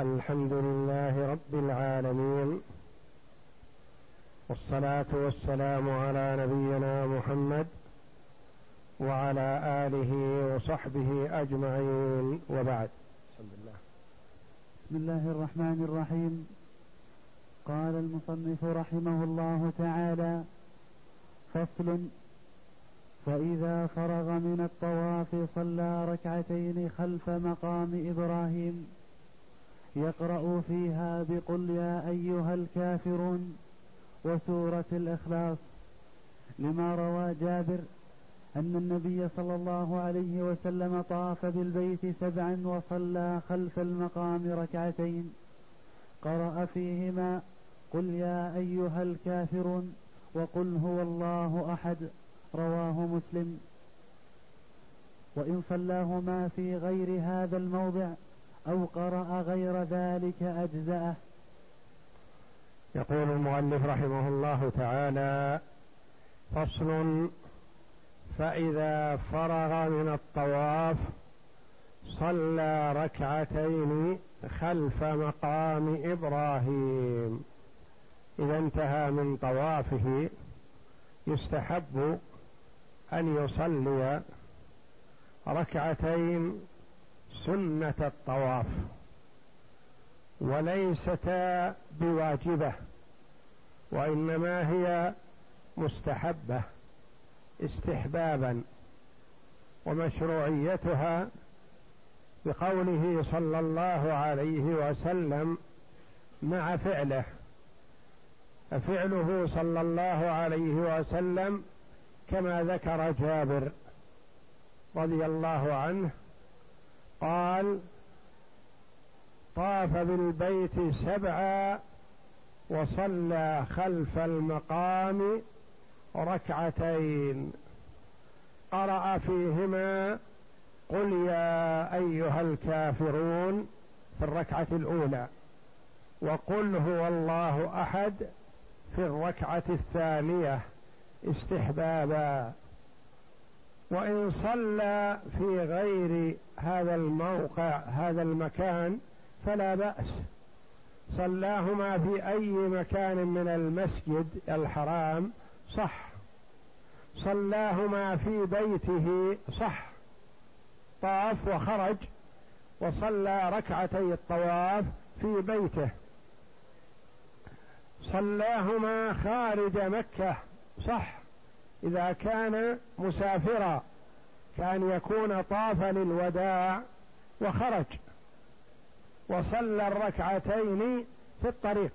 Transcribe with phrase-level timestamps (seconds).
[0.00, 2.60] الحمد لله رب العالمين
[4.48, 7.66] والصلاة والسلام على نبينا محمد
[9.00, 9.48] وعلى
[9.86, 10.12] آله
[10.54, 12.40] وصحبه أجمعين.
[12.50, 12.90] وبعد.
[13.32, 13.76] بسم الله
[14.84, 16.46] بسم الله الرحمن الرحيم.
[17.64, 20.44] قال المصنف رحمه الله تعالى
[21.54, 21.88] فصل
[23.26, 28.99] فإذا فرغ من الطواف صلى ركعتين خلف مقام إبراهيم
[30.00, 33.56] يقرأ فيها بقل يا أيها الكافرون
[34.24, 35.58] وسورة الإخلاص
[36.58, 37.78] لما روى جابر
[38.56, 45.32] أن النبي صلى الله عليه وسلم طاف بالبيت سبعا وصلى خلف المقام ركعتين.
[46.22, 47.42] قرأ فيهما
[47.92, 49.94] قل يا أيها الكافرون
[50.34, 51.96] وقل هو الله أحد
[52.54, 53.60] رواه مسلم.
[55.36, 58.08] وإن صلاهما في غير هذا الموضع
[58.70, 61.14] أو قرأ غير ذلك أجزأه.
[62.94, 65.60] يقول المؤلف رحمه الله تعالى
[66.54, 67.30] فصل
[68.38, 70.96] فإذا فرغ من الطواف
[72.04, 74.18] صلى ركعتين
[74.60, 77.44] خلف مقام إبراهيم.
[78.38, 80.30] إذا انتهى من طوافه
[81.26, 82.18] يستحب
[83.12, 84.22] أن يصلي
[85.48, 86.60] ركعتين
[87.46, 88.66] سنة الطواف
[90.40, 92.72] وليستا بواجبة
[93.90, 95.14] وإنما هي
[95.76, 96.62] مستحبة
[97.64, 98.62] استحبابا
[99.86, 101.28] ومشروعيتها
[102.46, 105.58] بقوله صلى الله عليه وسلم
[106.42, 107.24] مع فعله.
[108.70, 111.64] ففعله صلى الله عليه وسلم
[112.30, 113.70] كما ذكر جابر
[114.96, 116.10] رضي الله عنه
[117.20, 117.80] قال
[119.56, 121.78] طاف بالبيت سبعا
[122.70, 125.42] وصلى خلف المقام
[126.16, 127.52] ركعتين.
[128.72, 130.18] قرأ فيهما
[130.88, 133.68] قل يا أيها الكافرون
[134.18, 135.26] في الركعة الأولى
[136.22, 138.14] وقل هو الله أحد
[138.96, 140.60] في الركعة الثانية
[141.24, 142.52] استحبابا.
[143.90, 148.98] وإن صلى في غير هذا الموقع هذا المكان
[149.46, 150.22] فلا بأس.
[151.16, 155.32] صلاهما في أي مكان من المسجد الحرام
[155.74, 156.10] صح.
[157.14, 159.90] صلاهما في بيته صح.
[161.02, 161.96] طاف وخرج
[162.80, 164.84] وصلى ركعتي الطواف
[165.20, 165.90] في بيته.
[168.02, 170.36] صلاهما خارج مكة
[170.86, 171.19] صح.
[171.84, 173.82] إذا كان مسافرا
[174.56, 176.80] كان يكون طاف للوداع
[177.40, 177.84] وخرج
[179.28, 181.04] وصلى الركعتين
[181.42, 181.92] في الطريق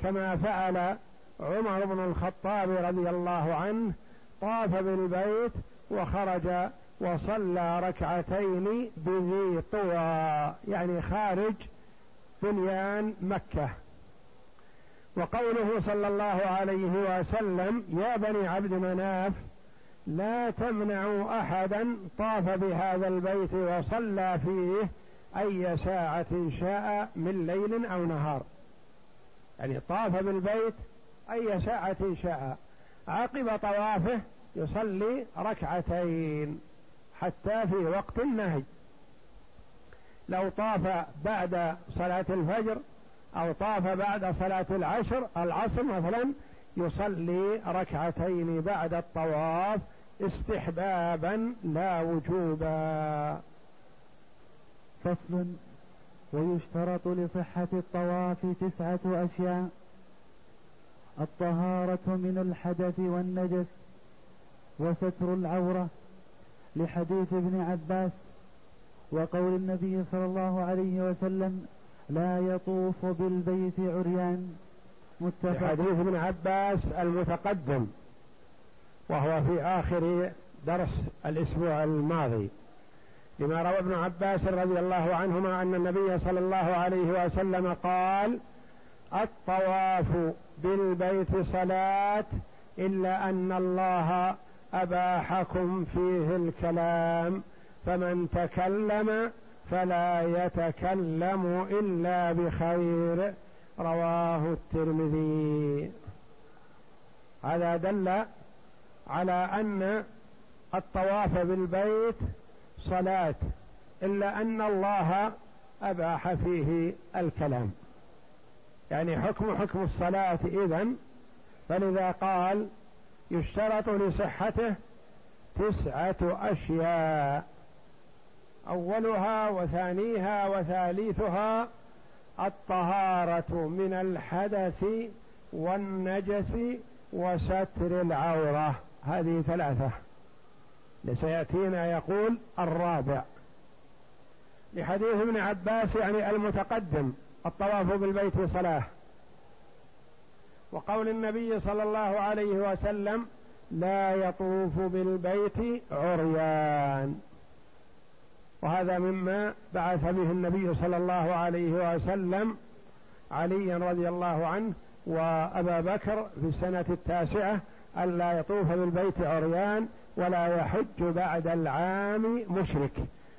[0.00, 0.96] كما فعل
[1.40, 3.92] عمر بن الخطاب رضي الله عنه
[4.40, 5.52] طاف بالبيت
[5.90, 11.54] وخرج وصلى ركعتين بذي طوى يعني خارج
[12.42, 13.70] بنيان مكة.
[15.16, 19.32] وقوله صلى الله عليه وسلم يا بني عبد مناف
[20.06, 24.88] لا تمنعوا أحدا طاف بهذا البيت وصلى فيه
[25.40, 28.42] أي ساعة شاء من ليل أو نهار.
[29.58, 30.74] يعني طاف بالبيت
[31.32, 32.58] أي ساعة شاء.
[33.08, 34.20] عقب طوافه
[34.56, 36.60] يصلي ركعتين
[37.20, 38.62] حتى في وقت النهي.
[40.28, 42.78] لو طاف بعد صلاة الفجر
[43.36, 46.32] أو طاف بعد صلاة العشر العصر مثلا
[46.76, 49.80] يصلي ركعتين بعد الطواف
[50.20, 53.40] استحبابا لا وجوبا.
[55.04, 55.46] فصل.
[56.32, 59.68] ويشترط لصحة الطواف تسعة أشياء.
[61.20, 63.66] الطهارة من الحدث والنجس.
[64.78, 65.88] وستر العورة.
[66.76, 68.12] لحديث ابن عباس.
[69.12, 71.66] وقول النبي صلى الله عليه وسلم
[72.10, 74.56] لا يطوف بالبيت عريان.
[75.20, 75.66] متفق.
[75.66, 77.86] حديث ابن عباس المتقدم
[79.08, 80.30] وهو في آخر
[80.66, 82.48] درس الأسبوع الماضي
[83.38, 88.38] لما روى ابن عباس رضي الله عنهما أن النبي صلى الله عليه وسلم قال
[89.14, 92.24] الطواف بالبيت صلاة
[92.78, 94.34] إلا أن الله
[94.74, 97.42] أباحكم فيه الكلام
[97.86, 99.32] فمن تكلم
[99.70, 103.34] فلا يتكلم إلا بخير.
[103.78, 105.92] رواه الترمذي.
[107.44, 108.24] هذا دل
[109.06, 110.04] على أن
[110.74, 112.14] الطواف بالبيت
[112.78, 113.34] صلاة
[114.02, 115.32] إلا أن الله
[115.82, 117.70] أباح فيه الكلام.
[118.90, 120.96] يعني حكم حكم الصلاة إذن
[121.68, 122.68] فلذا قال
[123.30, 124.74] يشترط لصحته
[125.54, 127.55] تسعة أشياء.
[128.68, 131.68] أولها وثانيها وثالثها
[132.40, 134.84] الطهارة من الحدث
[135.52, 136.52] والنجس
[137.12, 138.74] وستر العورة.
[139.02, 139.90] هذه ثلاثة.
[141.04, 143.22] لسيأتينا يقول الرابع.
[144.74, 147.12] لحديث ابن عباس يعني المتقدم
[147.46, 148.82] الطواف بالبيت صلاة.
[150.72, 153.26] وقول النبي صلى الله عليه وسلم
[153.70, 157.20] لا يطوف بالبيت عريان.
[158.62, 162.56] وهذا مما بعث به النبي صلى الله عليه وسلم
[163.30, 164.72] عليا رضي الله عنه
[165.06, 167.60] وأبا بكر في السنة التاسعة
[167.98, 172.92] الا يطوف بالبيت عريان ولا يحج بعد العام مشرك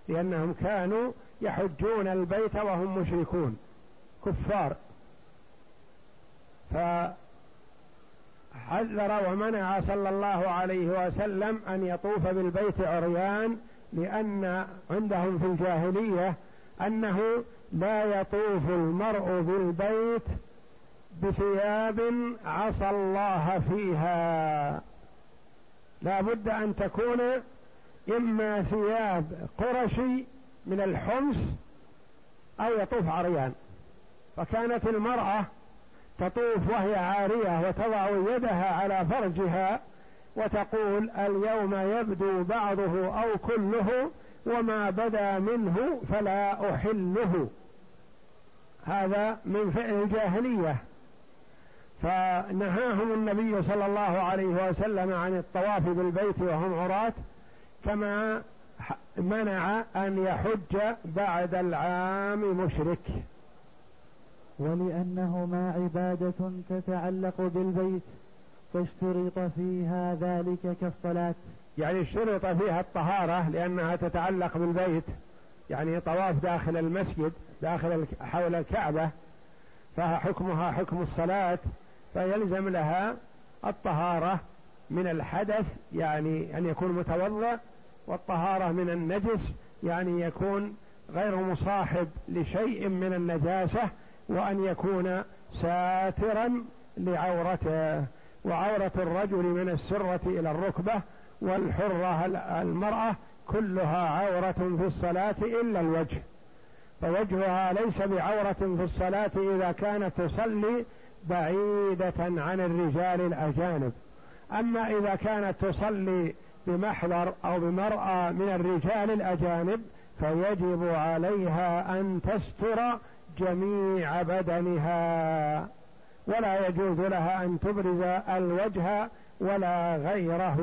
[0.08, 1.12] لأنهم كانوا
[1.42, 3.58] يحجون البيت وهم مشركون
[4.26, 4.76] كفار.
[6.74, 7.14] فحذر
[9.30, 13.58] ومنع صلى الله عليه وسلم أن يطوف بالبيت عريان
[13.94, 16.36] لأن عندهم في الجاهلية
[16.82, 17.44] أنه
[17.74, 20.28] لا يطوف المرء بالبيت
[21.24, 22.00] بثياب
[22.46, 24.82] عصى الله فيها.
[26.02, 27.22] لا بد أن تكون
[28.18, 30.26] إما ثياب قرشي
[30.66, 31.38] من الحمص
[32.60, 33.54] أو يطوف عريان.
[34.38, 35.46] فكانت المرأة
[36.20, 39.80] تطوف وهي عارية وتضع يدها على فرجها
[40.38, 44.10] وتقول اليوم يبدو بعضه أو كله
[44.46, 47.48] وما بدا منه فلا أحله.
[48.86, 50.76] هذا من فعل الجاهلية.
[52.02, 57.14] فنهاهم النبي صلى الله عليه وسلم عن الطواف بالبيت وهم عراة
[57.86, 58.42] كما
[59.18, 63.24] منع أن يحج بعد العام مشرك.
[64.60, 68.04] ولأنهما عبادة تتعلق بالبيت.
[68.74, 71.36] فاشترط فيها ذلك كالصلاة.
[71.78, 75.04] يعني اشترط فيها الطهارة لأنها تتعلق بالبيت.
[75.70, 77.32] يعني طواف داخل المسجد
[77.62, 79.10] داخل حول الكعبة
[79.98, 81.60] فحكمها حكم الصلاة
[82.14, 83.16] فيلزم لها
[83.66, 84.40] الطهارة
[84.90, 87.60] من الحدث يعني أن يكون متوضأ
[88.08, 89.54] والطهارة من النجس
[89.84, 90.76] يعني يكون
[91.14, 93.90] غير مصاحب لشيء من النجاسة
[94.30, 95.24] وأن يكون
[95.54, 96.66] ساترا
[96.98, 98.06] لعورته.
[98.48, 101.02] وعورة الرجل من السرة إلى الركبة
[101.42, 102.26] والحرة
[102.62, 103.16] المرأة
[103.48, 106.22] كلها عورة في الصلاة إلا الوجه.
[107.02, 110.86] فوجهها ليس بعورة في الصلاة إذا كانت تصلي
[111.30, 113.92] بعيدة عن الرجال الأجانب.
[114.60, 116.36] أما إذا كانت تصلي
[116.68, 119.82] بمحضر أو بمرأة من الرجال الأجانب
[120.20, 123.00] فيجب عليها أن تستر
[123.38, 125.68] جميع بدنها.
[126.28, 129.10] ولا يجوز لها أن تبرز الوجه
[129.40, 130.56] ولا غيره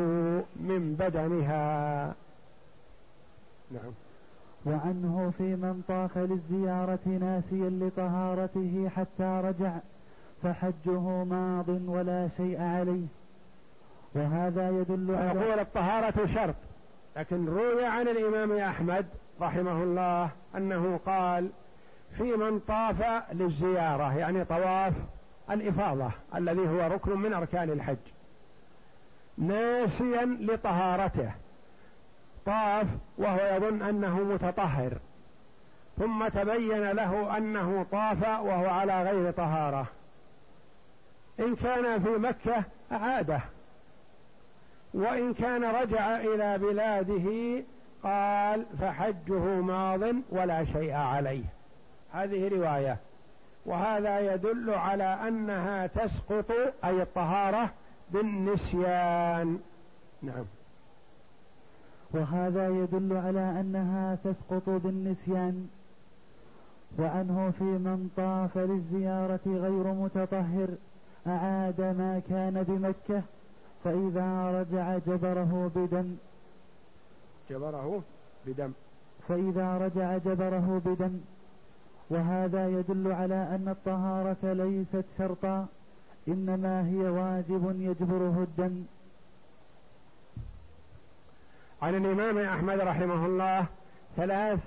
[0.56, 2.14] من بدنها.
[3.70, 3.92] نعم.
[4.66, 9.72] وعنه في من طاف للزيارة ناسيا لطهارته حتى رجع
[10.42, 13.06] فحجه ماض ولا شيء عليه.
[14.14, 16.54] وهذا يدل على يقول الطهارة شرط
[17.16, 19.06] لكن روي عن الإمام أحمد
[19.40, 21.50] رحمه الله أنه قال
[22.16, 24.92] في من طاف للزيارة يعني طواف
[25.50, 27.96] الإفاضة الذي هو ركن من أركان الحج.
[29.38, 31.32] ناسيا لطهارته.
[32.46, 32.86] طاف
[33.18, 34.98] وهو يظن أنه متطهر.
[35.98, 39.86] ثم تبين له أنه طاف وهو على غير طهارة.
[41.40, 43.40] إن كان في مكة أعاده.
[44.94, 47.62] وإن كان رجع إلى بلاده
[48.02, 51.44] قال فحجه ماض ولا شيء عليه.
[52.12, 52.98] هذه رواية.
[53.66, 56.50] وهذا يدل على أنها تسقط
[56.84, 57.70] أي الطهارة
[58.10, 59.58] بالنسيان.
[60.22, 60.44] نعم.
[62.10, 65.68] وهذا يدل على أنها تسقط بالنسيان.
[66.98, 70.68] وعنه في من طاف للزيارة غير متطهر
[71.26, 73.22] أعاد ما كان بمكة
[73.84, 76.16] فإذا رجع جبره بدم.
[77.50, 78.02] جبره
[78.46, 78.72] بدم.
[79.28, 81.20] فإذا رجع جبره بدم.
[82.10, 85.66] وهذا يدل على أن الطهارة ليست شرطا
[86.28, 88.84] إنما هي واجب يجبره الدم.
[91.82, 93.66] عن الإمام أحمد رحمه الله
[94.16, 94.64] ثلاث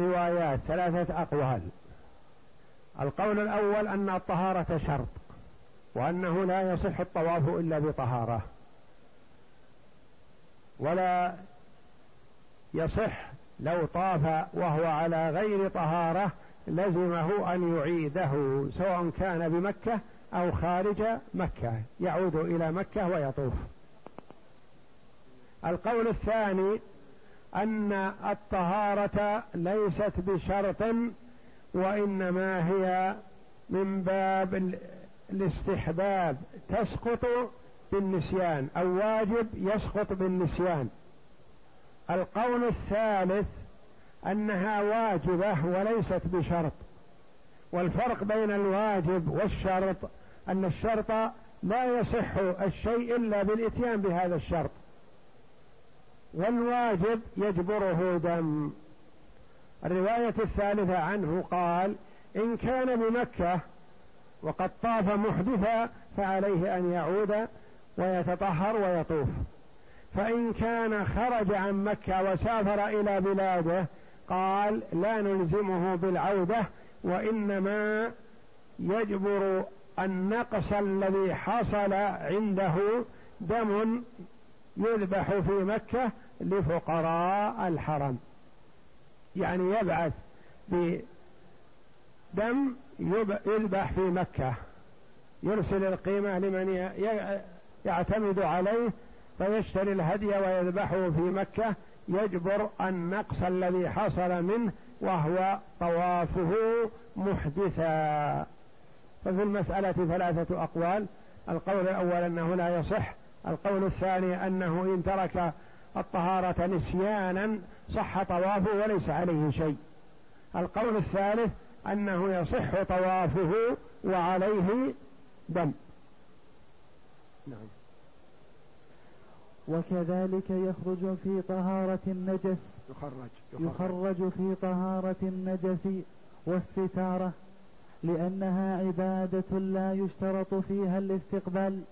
[0.00, 1.60] روايات ثلاثة أقوال.
[3.00, 5.08] القول الأول أن الطهارة شرط
[5.94, 8.42] وأنه لا يصح الطواف إلا بطهارة.
[10.78, 11.34] ولا
[12.74, 16.32] يصح لو طاف وهو على غير طهارة
[16.68, 18.30] لزمه أن يعيده
[18.70, 20.00] سواء كان بمكة
[20.34, 21.02] أو خارج
[21.34, 23.54] مكة يعود إلى مكة ويطوف.
[25.64, 26.80] القول الثاني
[27.54, 27.92] أن
[28.30, 30.84] الطهارة ليست بشرط
[31.74, 33.16] وإنما هي
[33.70, 34.74] من باب
[35.30, 36.36] الاستحباب
[36.68, 37.26] تسقط
[37.92, 40.88] بالنسيان أو واجب يسقط بالنسيان.
[42.10, 43.46] القول الثالث
[44.26, 46.72] أنها واجبة وليست بشرط.
[47.72, 49.96] والفرق بين الواجب والشرط
[50.48, 51.10] أن الشرط
[51.62, 54.70] لا يصح الشيء إلا بالإتيان بهذا الشرط.
[56.34, 58.70] والواجب يجبره دم.
[59.84, 61.94] الرواية الثالثة عنه قال
[62.36, 63.60] إن كان بمكة
[64.42, 67.48] وقد طاف محدثا فعليه أن يعود
[67.98, 69.28] ويتطهر ويطوف.
[70.14, 73.86] فإن كان خرج عن مكة وسافر إلى بلاده
[74.28, 76.66] قال لا نلزمه بالعودة
[77.04, 78.10] وإنما
[78.78, 79.64] يجبر
[79.98, 82.74] النقص الذي حصل عنده
[83.40, 84.02] دم
[84.76, 88.18] يذبح في مكة لفقراء الحرم.
[89.36, 90.12] يعني يبعث
[92.34, 92.74] بدم
[93.46, 94.54] يذبح في مكة.
[95.42, 96.90] يرسل القيمة لمن
[97.84, 98.88] يعتمد عليه
[99.38, 101.74] فيشتري الهدي ويذبحه في مكة
[102.08, 106.54] يجبر النقص الذي حصل منه وهو طوافه
[107.16, 108.46] محدثا.
[109.24, 111.06] ففي المسألة ثلاثة أقوال.
[111.48, 113.14] القول الأول أنه لا يصح.
[113.46, 115.52] القول الثاني أنه إن ترك
[115.96, 117.58] الطهارة نسيانا
[117.94, 119.76] صح طوافه وليس عليه شيء.
[120.56, 121.52] القول الثالث
[121.86, 124.94] أنه يصح طوافه وعليه
[125.48, 125.72] دم.
[127.46, 127.77] نعم.
[129.68, 132.58] وكذلك يخرج في طهارة النجس.
[132.90, 133.12] يخرج
[133.52, 136.04] يخرج, يخرج في طهارة النجس
[136.46, 137.32] والستارة
[138.02, 141.82] لأنها عبادة لا يشترط فيها الاستقبال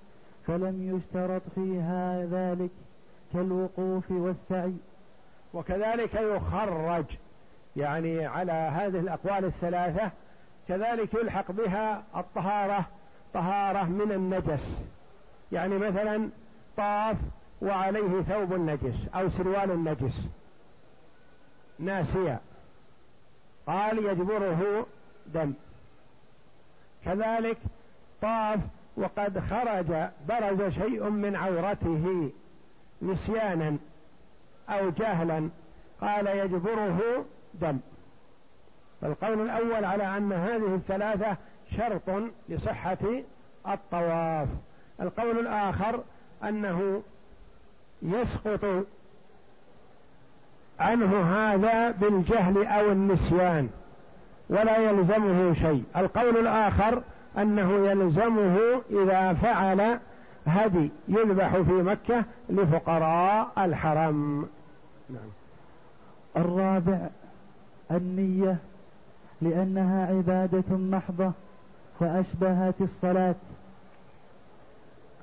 [0.47, 2.71] فلم يشترط فيها ذلك
[3.33, 4.75] كالوقوف والسعي.
[5.55, 7.05] وكذلك يخرج
[7.77, 10.11] يعني على هذه الأقوال الثلاثة
[10.69, 12.87] كذلك يلحق بها الطهارة
[13.35, 14.83] طهارة من النجس.
[15.53, 16.29] يعني مثلا
[16.77, 17.17] طاف
[17.63, 20.29] وعليه ثوب النجس أو سروال النجس
[21.79, 22.41] ناسيا
[23.67, 24.87] قال يجبره
[25.27, 25.53] دم.
[27.05, 27.59] كذلك
[28.23, 28.61] طاف
[28.97, 32.31] وقد خرج برز شيء من عورته
[33.03, 33.77] نسيانا
[34.69, 35.49] أو جهلا.
[36.01, 37.79] قال يجبره دم.
[39.01, 41.37] فالقول الأول على أن هذه الثلاثة
[41.77, 42.11] شرط
[42.49, 43.23] لصحة
[43.69, 44.49] الطواف.
[45.01, 46.05] القول الآخر
[46.43, 47.03] أنه
[48.03, 48.85] يسقط
[50.81, 53.69] عنه هذا بالجهل أو النسيان
[54.51, 55.85] ولا يلزمه شيء.
[55.97, 57.03] القول الآخر
[57.39, 58.59] أنه يلزمه
[58.91, 59.99] إذا فعل
[60.47, 64.49] هدي يذبح في مكة لفقراء الحرم.
[65.11, 65.29] نعم.
[66.37, 66.99] الرابع
[67.91, 68.57] النية
[69.43, 71.33] لأنها عبادة محضة
[72.01, 73.35] فأشبهت الصلاة.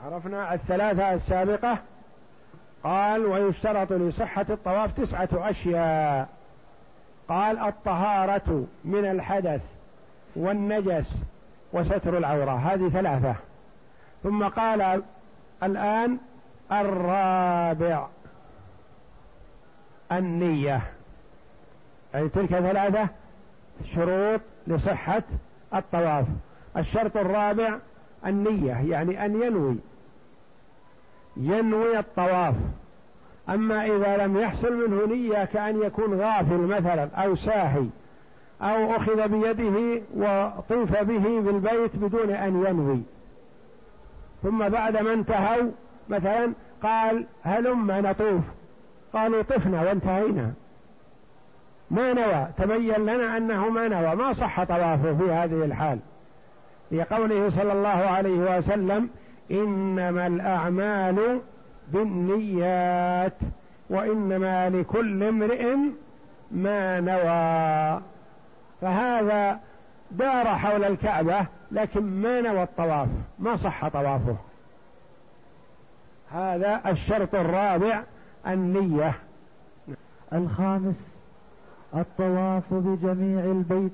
[0.05, 1.77] عرفنا الثلاثة السابقة.
[2.83, 6.29] قال ويشترط لصحة الطواف تسعة أشياء.
[7.27, 9.61] قال الطهارة من الحدث
[10.35, 11.15] والنجس
[11.73, 13.35] وستر العورة هذه ثلاثة.
[14.23, 15.03] ثم قال
[15.63, 16.17] الآن
[16.71, 18.07] الرابع
[20.11, 20.81] النية.
[22.15, 23.07] أي تلك ثلاثة
[23.95, 25.23] شروط لصحة
[25.75, 26.25] الطواف.
[26.77, 27.77] الشرط الرابع
[28.25, 29.77] النية يعني أن ينوي.
[31.37, 32.55] ينوي الطواف.
[33.49, 37.85] أما إذا لم يحصل منه نية كأن يكون غافل مثلا أو ساهي
[38.61, 43.01] أو أخذ بيده وطوف به بالبيت بدون أن ينوي.
[44.43, 45.71] ثم بعد ما انتهوا
[46.09, 48.41] مثلا قال هلم نطوف.
[49.13, 50.53] قالوا طفنا وانتهينا.
[51.91, 52.47] ما نوى.
[52.57, 54.15] تبين لنا أنه ما نوى.
[54.15, 55.99] ما صح طوافه في هذه الحال.
[56.91, 59.09] لقوله صلى الله عليه وسلم
[59.53, 61.41] إنما الأعمال
[61.91, 63.37] بالنيات
[63.89, 65.75] وإنما لكل امرئ
[66.51, 68.01] ما نوى.
[68.81, 69.59] فهذا
[70.11, 73.07] دار حول الكعبة لكن ما نوى الطواف
[73.39, 74.35] ما صح طوافه.
[76.31, 78.03] هذا الشرط الرابع
[78.47, 79.13] النية.
[80.33, 81.15] الخامس
[81.95, 83.93] الطواف بجميع البيت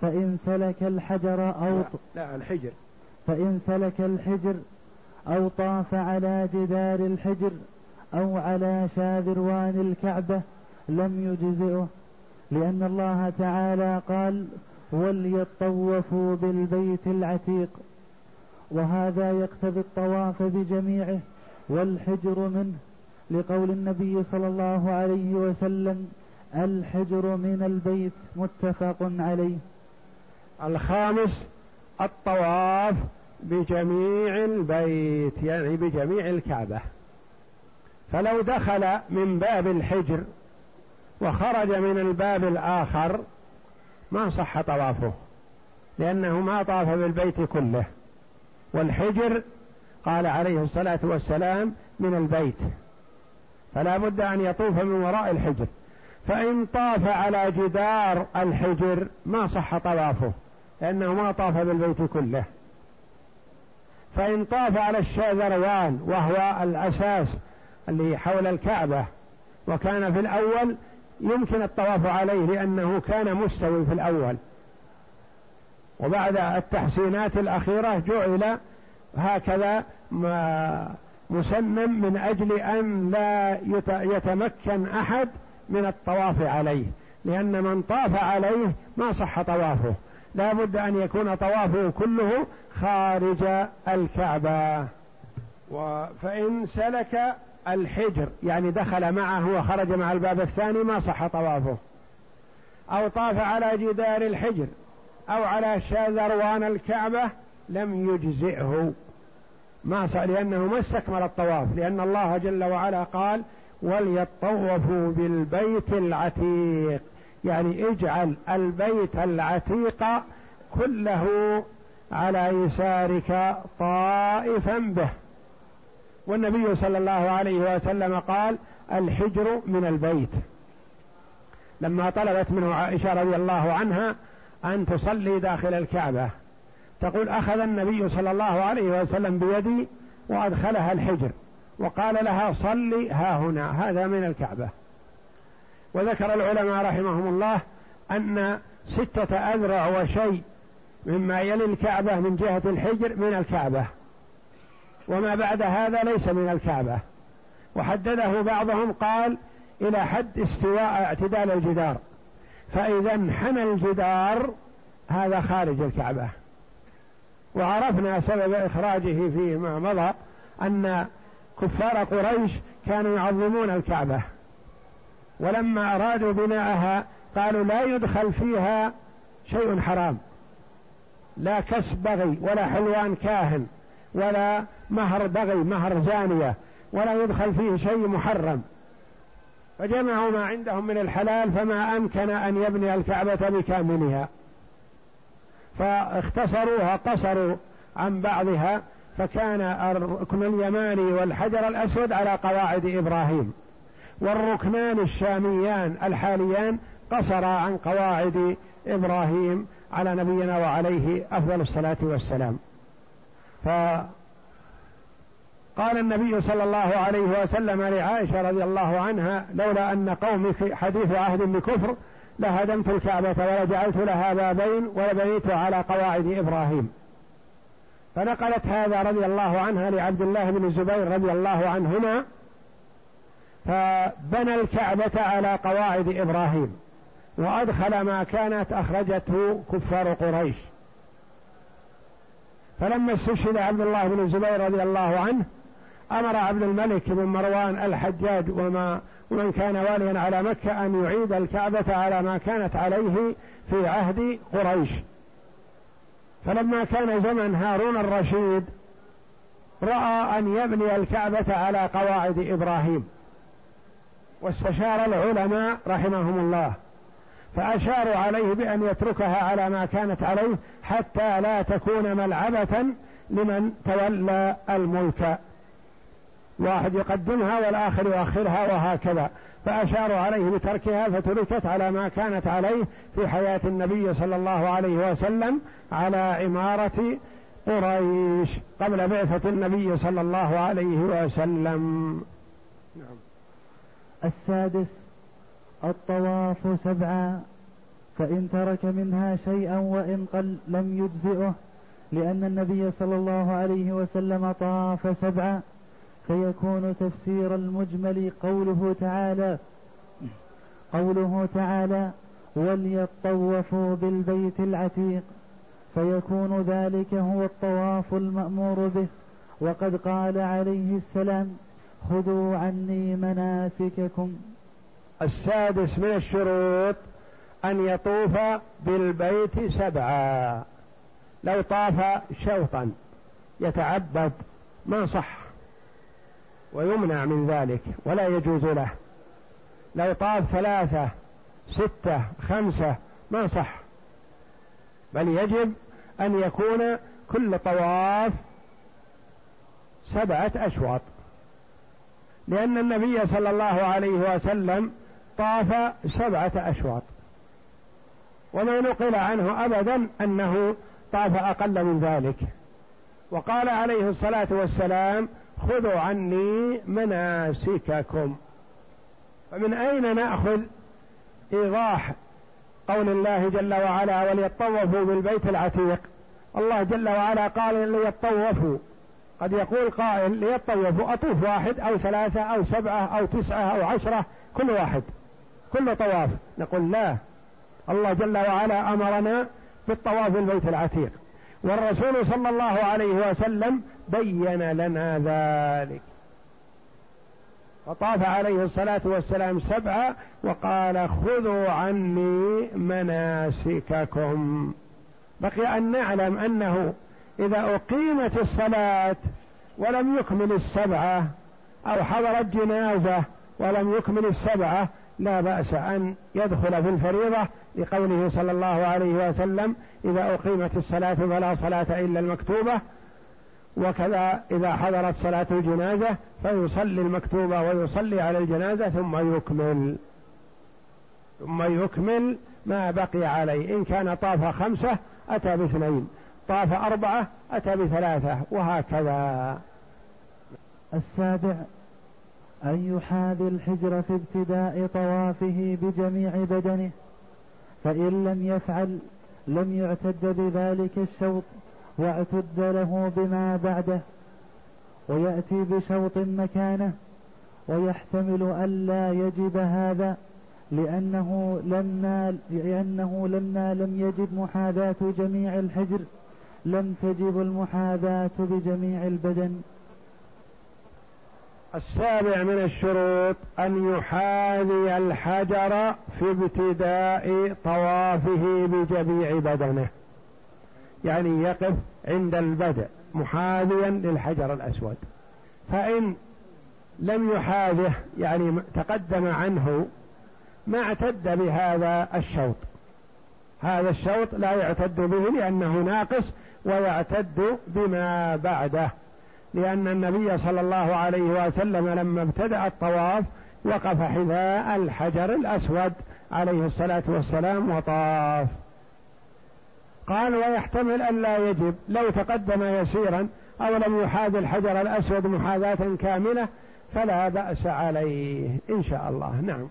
[0.00, 2.70] فإن سلك الحجر أو لا, لا الحجر.
[3.26, 4.54] فإن سلك الحجر
[5.28, 7.52] أو طاف على جدار الحجر
[8.14, 10.40] أو على شاذروان الكعبة
[10.88, 11.88] لم يجزئه
[12.50, 14.46] لأن الله تعالى قال
[14.92, 17.68] وليطوفوا بالبيت العتيق
[18.70, 21.18] وهذا يقتضي الطواف بجميعه
[21.68, 22.74] والحجر منه
[23.30, 26.08] لقول النبي صلى الله عليه وسلم
[26.54, 29.56] الحجر من البيت متفق عليه.
[30.64, 31.48] الخامس
[32.04, 32.94] الطواف
[33.42, 36.80] بجميع البيت يعني بجميع الكعبة.
[38.12, 40.20] فلو دخل من باب الحجر
[41.20, 43.20] وخرج من الباب الآخر
[44.12, 45.12] ما صح طوافه
[45.98, 47.84] لأنه ما طاف بالبيت كله.
[48.74, 49.42] والحجر
[50.04, 52.58] قال عليه الصلاة والسلام من البيت.
[53.74, 55.66] فلا بد أن يطوف من وراء الحجر.
[56.28, 60.32] فإن طاف على جدار الحجر ما صح طوافه.
[60.82, 62.44] لأنه ما طاف بالبيت كله.
[64.16, 67.36] فإن طاف على الشاذروان وهو الأساس
[67.88, 69.04] اللي حول الكعبة
[69.68, 70.76] وكان في الأول
[71.20, 74.36] يمكن الطواف عليه لأنه كان مستوي في الأول.
[76.00, 78.58] وبعد التحسينات الأخيرة جعل
[79.16, 79.84] هكذا
[81.30, 83.58] مسنن من أجل أن لا
[84.16, 85.28] يتمكن أحد
[85.68, 86.84] من الطواف عليه.
[87.24, 89.94] لأن من طاف عليه ما صح طوافه.
[90.34, 92.46] لا بد أن يكون طوافه كله
[92.80, 94.86] خارج الكعبة.
[96.22, 97.36] فإن سلك
[97.68, 101.76] الحجر يعني دخل معه وخرج مع الباب الثاني ما صح طوافه.
[102.90, 104.66] أو طاف على جدار الحجر
[105.28, 107.22] أو على شاذروان الكعبة
[107.68, 108.92] لم يجزئه.
[109.84, 113.42] ما صار لأنه ما استكمل الطواف لأن الله جل وعلا قال
[113.82, 117.02] وليطوفوا بالبيت العتيق.
[117.44, 120.04] يعني اجعل البيت العتيق
[120.74, 121.64] كله
[122.12, 125.08] على يسارك طائفا به.
[126.26, 128.58] والنبي صلى الله عليه وسلم قال
[128.92, 130.30] الحجر من البيت.
[131.80, 134.16] لما طلبت منه عائشة رضي الله عنها
[134.64, 136.28] أن تصلي داخل الكعبة
[137.00, 139.88] تقول أخذ النبي صلى الله عليه وسلم بيدي
[140.28, 141.30] وأدخلها الحجر
[141.78, 144.68] وقال لها صلي ها هنا هذا من الكعبة.
[145.94, 147.60] وذكر العلماء رحمهم الله
[148.10, 150.42] أن ستة أذرع وشيء
[151.06, 153.84] مما يلي الكعبة من جهة الحجر من الكعبة.
[155.08, 156.98] وما بعد هذا ليس من الكعبة.
[157.76, 159.38] وحدده بعضهم قال
[159.80, 161.96] إلى حد استواء اعتدال الجدار.
[162.74, 164.54] فإذا انحنى الجدار
[165.08, 166.28] هذا خارج الكعبة.
[167.54, 170.12] وعرفنا سبب إخراجه فيما مضى
[170.62, 171.06] أن
[171.62, 172.52] كفار قريش
[172.86, 174.22] كانوا يعظمون الكعبة.
[175.42, 177.04] ولما أرادوا بناءها
[177.36, 178.92] قالوا لا يدخل فيها
[179.46, 180.18] شيء حرام.
[181.36, 183.66] لا كسب بغي ولا حلوان كاهن
[184.14, 186.54] ولا مهر بغي مهر زانية
[186.92, 188.62] ولا يدخل فيه شيء محرم.
[189.78, 194.28] فجمعوا ما عندهم من الحلال فما أمكن أن يبني الكعبة بكاملها.
[195.78, 197.56] فاختصروها قصروا
[197.96, 198.82] عن بعضها
[199.18, 203.52] فكان الركن اليماني والحجر الأسود على قواعد إبراهيم.
[204.22, 206.78] والركنان الشاميان الحاليان
[207.10, 208.56] قصرا عن قواعد
[208.86, 212.58] إبراهيم على نبينا وعليه أفضل الصلاة والسلام.
[213.64, 214.08] فقال
[215.78, 221.96] النبي صلى الله عليه وسلم لعائشة رضي الله عنها لولا أن قومي حديث عهد بكفر
[222.38, 226.92] لهدمت الكعبة ولجعلت لها بابين ولبنيت على قواعد إبراهيم.
[228.14, 232.24] فنقلت هذا رضي الله عنها لعبد الله بن الزبير رضي الله عنهما
[233.64, 236.76] فبنى الكعبة على قواعد إبراهيم
[237.38, 240.56] وأدخل ما كانت أخرجته كفار قريش.
[242.80, 245.44] فلما استشهد عبد الله بن الزبير رضي الله عنه
[246.12, 251.96] أمر عبد الملك بن مروان الحجاج وما ومن كان واليا على مكة أن يعيد الكعبة
[251.96, 253.34] على ما كانت عليه
[253.70, 254.90] في عهد قريش.
[256.46, 258.64] فلما كان زمن هارون الرشيد
[259.82, 263.08] رأى أن يبني الكعبة على قواعد إبراهيم.
[264.42, 266.72] واستشار العلماء رحمهم الله
[267.56, 272.84] فأشاروا عليه بأن يتركها على ما كانت عليه حتى لا تكون ملعبة
[273.30, 275.38] لمن تولى الملك.
[276.58, 279.30] واحد يقدمها والآخر يؤخرها وهكذا.
[279.64, 285.60] فأشاروا عليه بتركها فتركت على ما كانت عليه في حياة النبي صلى الله عليه وسلم
[285.92, 287.18] على عمارة
[287.66, 288.50] قريش
[288.80, 292.24] قبل بعثة النبي صلى الله عليه وسلم.
[294.24, 295.02] السادس
[295.84, 297.40] الطواف سبعا
[298.18, 301.54] فإن ترك منها شيئا وإن قل لم يجزئه
[302.12, 305.60] لأن النبي صلى الله عليه وسلم طاف سبعا
[306.26, 309.58] فيكون تفسير المجمل قوله تعالى
[310.92, 312.10] قوله تعالى
[312.56, 315.22] وليطوفوا بالبيت العتيق
[315.94, 319.06] فيكون ذلك هو الطواف المأمور به
[319.60, 321.56] وقد قال عليه السلام
[322.10, 324.36] خذوا عني مناسككم.
[325.22, 326.96] السادس من الشروط
[327.64, 328.38] أن يطوف
[328.80, 330.62] بالبيت سبعا.
[331.44, 332.92] لو طاف شوطا
[333.60, 334.32] يتعبد
[334.86, 335.38] ما صح
[336.72, 338.88] ويمنع من ذلك ولا يجوز له.
[339.94, 341.08] لو طاف ثلاثة
[341.70, 342.96] ستة خمسة
[343.30, 343.80] ما صح.
[345.14, 345.72] بل يجب
[346.20, 348.32] أن يكون كل طواف
[350.06, 351.00] سبعة أشواط.
[352.48, 354.92] لأن النبي صلى الله عليه وسلم
[355.38, 357.02] طاف سبعة أشواط.
[358.52, 360.76] وما نقل عنه أبدا أنه
[361.12, 362.36] طاف أقل من ذلك.
[363.30, 365.28] وقال عليه الصلاة والسلام
[365.68, 368.36] خذوا عني مناسككم.
[369.50, 370.60] فمن أين نأخذ
[371.52, 372.12] إيضاح
[372.88, 376.00] قول الله جل وعلا وليطوفوا بالبيت العتيق
[376.56, 378.78] الله جل وعلا قال ليطوفوا.
[379.42, 384.24] قد يقول قائل ليطوفوا أطوف واحد أو ثلاثة أو سبعة أو تسعة أو عشرة
[384.54, 385.02] كل واحد
[385.72, 386.30] كل طواف.
[386.58, 387.16] نقول لا.
[387.88, 389.46] الله جل وعلا أمرنا
[389.88, 391.10] بالطواف بالبيت العتيق.
[391.64, 396.02] والرسول صلى الله عليه وسلم بين لنا ذلك.
[397.86, 404.72] فطاف عليه الصلاة والسلام سبعة وقال خذوا عني مناسككم.
[405.40, 406.94] بقي أن نعلم أنه
[407.42, 409.16] إذا أقيمت الصلاة
[409.78, 411.26] ولم يكمل السبعة
[411.86, 413.22] أو حضرت جنازة
[413.58, 420.34] ولم يكمل السبعة لا بأس أن يدخل في الفريضة لقوله صلى الله عليه وسلم إذا
[420.34, 422.80] أقيمت الصلاة فلا صلاة إلا المكتوبة.
[423.76, 429.96] وكذا إذا حضرت صلاة الجنازة فيصلي المكتوبة ويصلي على الجنازة ثم يكمل.
[431.40, 433.76] ثم يكمل ما بقي عليه.
[433.76, 434.96] إن كان طاف خمسة
[435.28, 436.08] أتى باثنين.
[436.48, 439.60] طاف أربعة أتى بثلاثة وهكذا.
[440.94, 441.54] السابع
[442.64, 446.90] أن يحاذي الحجر في ابتداء طوافه بجميع بدنه
[447.84, 448.98] فإن لم يفعل
[449.48, 451.42] لم يعتد بذلك الشوط
[451.98, 454.00] واعتد له بما بعده.
[455.08, 456.92] ويأتي بشوط مكانه
[457.68, 460.16] ويحتمل ألا يجب هذا
[460.72, 465.98] لأنه لما لأنه لما لم يجب محاذاة جميع الحجر.
[466.64, 469.60] لم تجب المحاذاة بجميع البدن.
[471.74, 479.88] السابع من الشروط أن يحاذي الحجر في ابتداء طوافه بجميع بدنه.
[481.04, 481.74] يعني يقف
[482.08, 484.96] عند البدء محاذيا للحجر الأسود.
[485.72, 486.14] فإن
[486.98, 489.86] لم يحاذه يعني تقدم عنه
[490.66, 492.56] ما اعتد بهذا الشوط.
[493.60, 496.32] هذا الشوط لا يعتد به لأنه ناقص
[496.64, 498.90] ويعتد بما بعده
[499.54, 503.24] لأن النبي صلى الله عليه وسلم لما ابتدأ الطواف
[503.64, 505.92] وقف حذاء الحجر الأسود
[506.32, 508.48] عليه الصلاة والسلام وطاف.
[510.06, 513.28] قال ويحتمل أن لا يجب لو تقدم يسيرا
[513.60, 516.48] أو لم يحاذ الحجر الأسود محاذاة كاملة
[516.94, 519.40] فلا بأس عليه إن شاء الله.
[519.40, 519.68] نعم.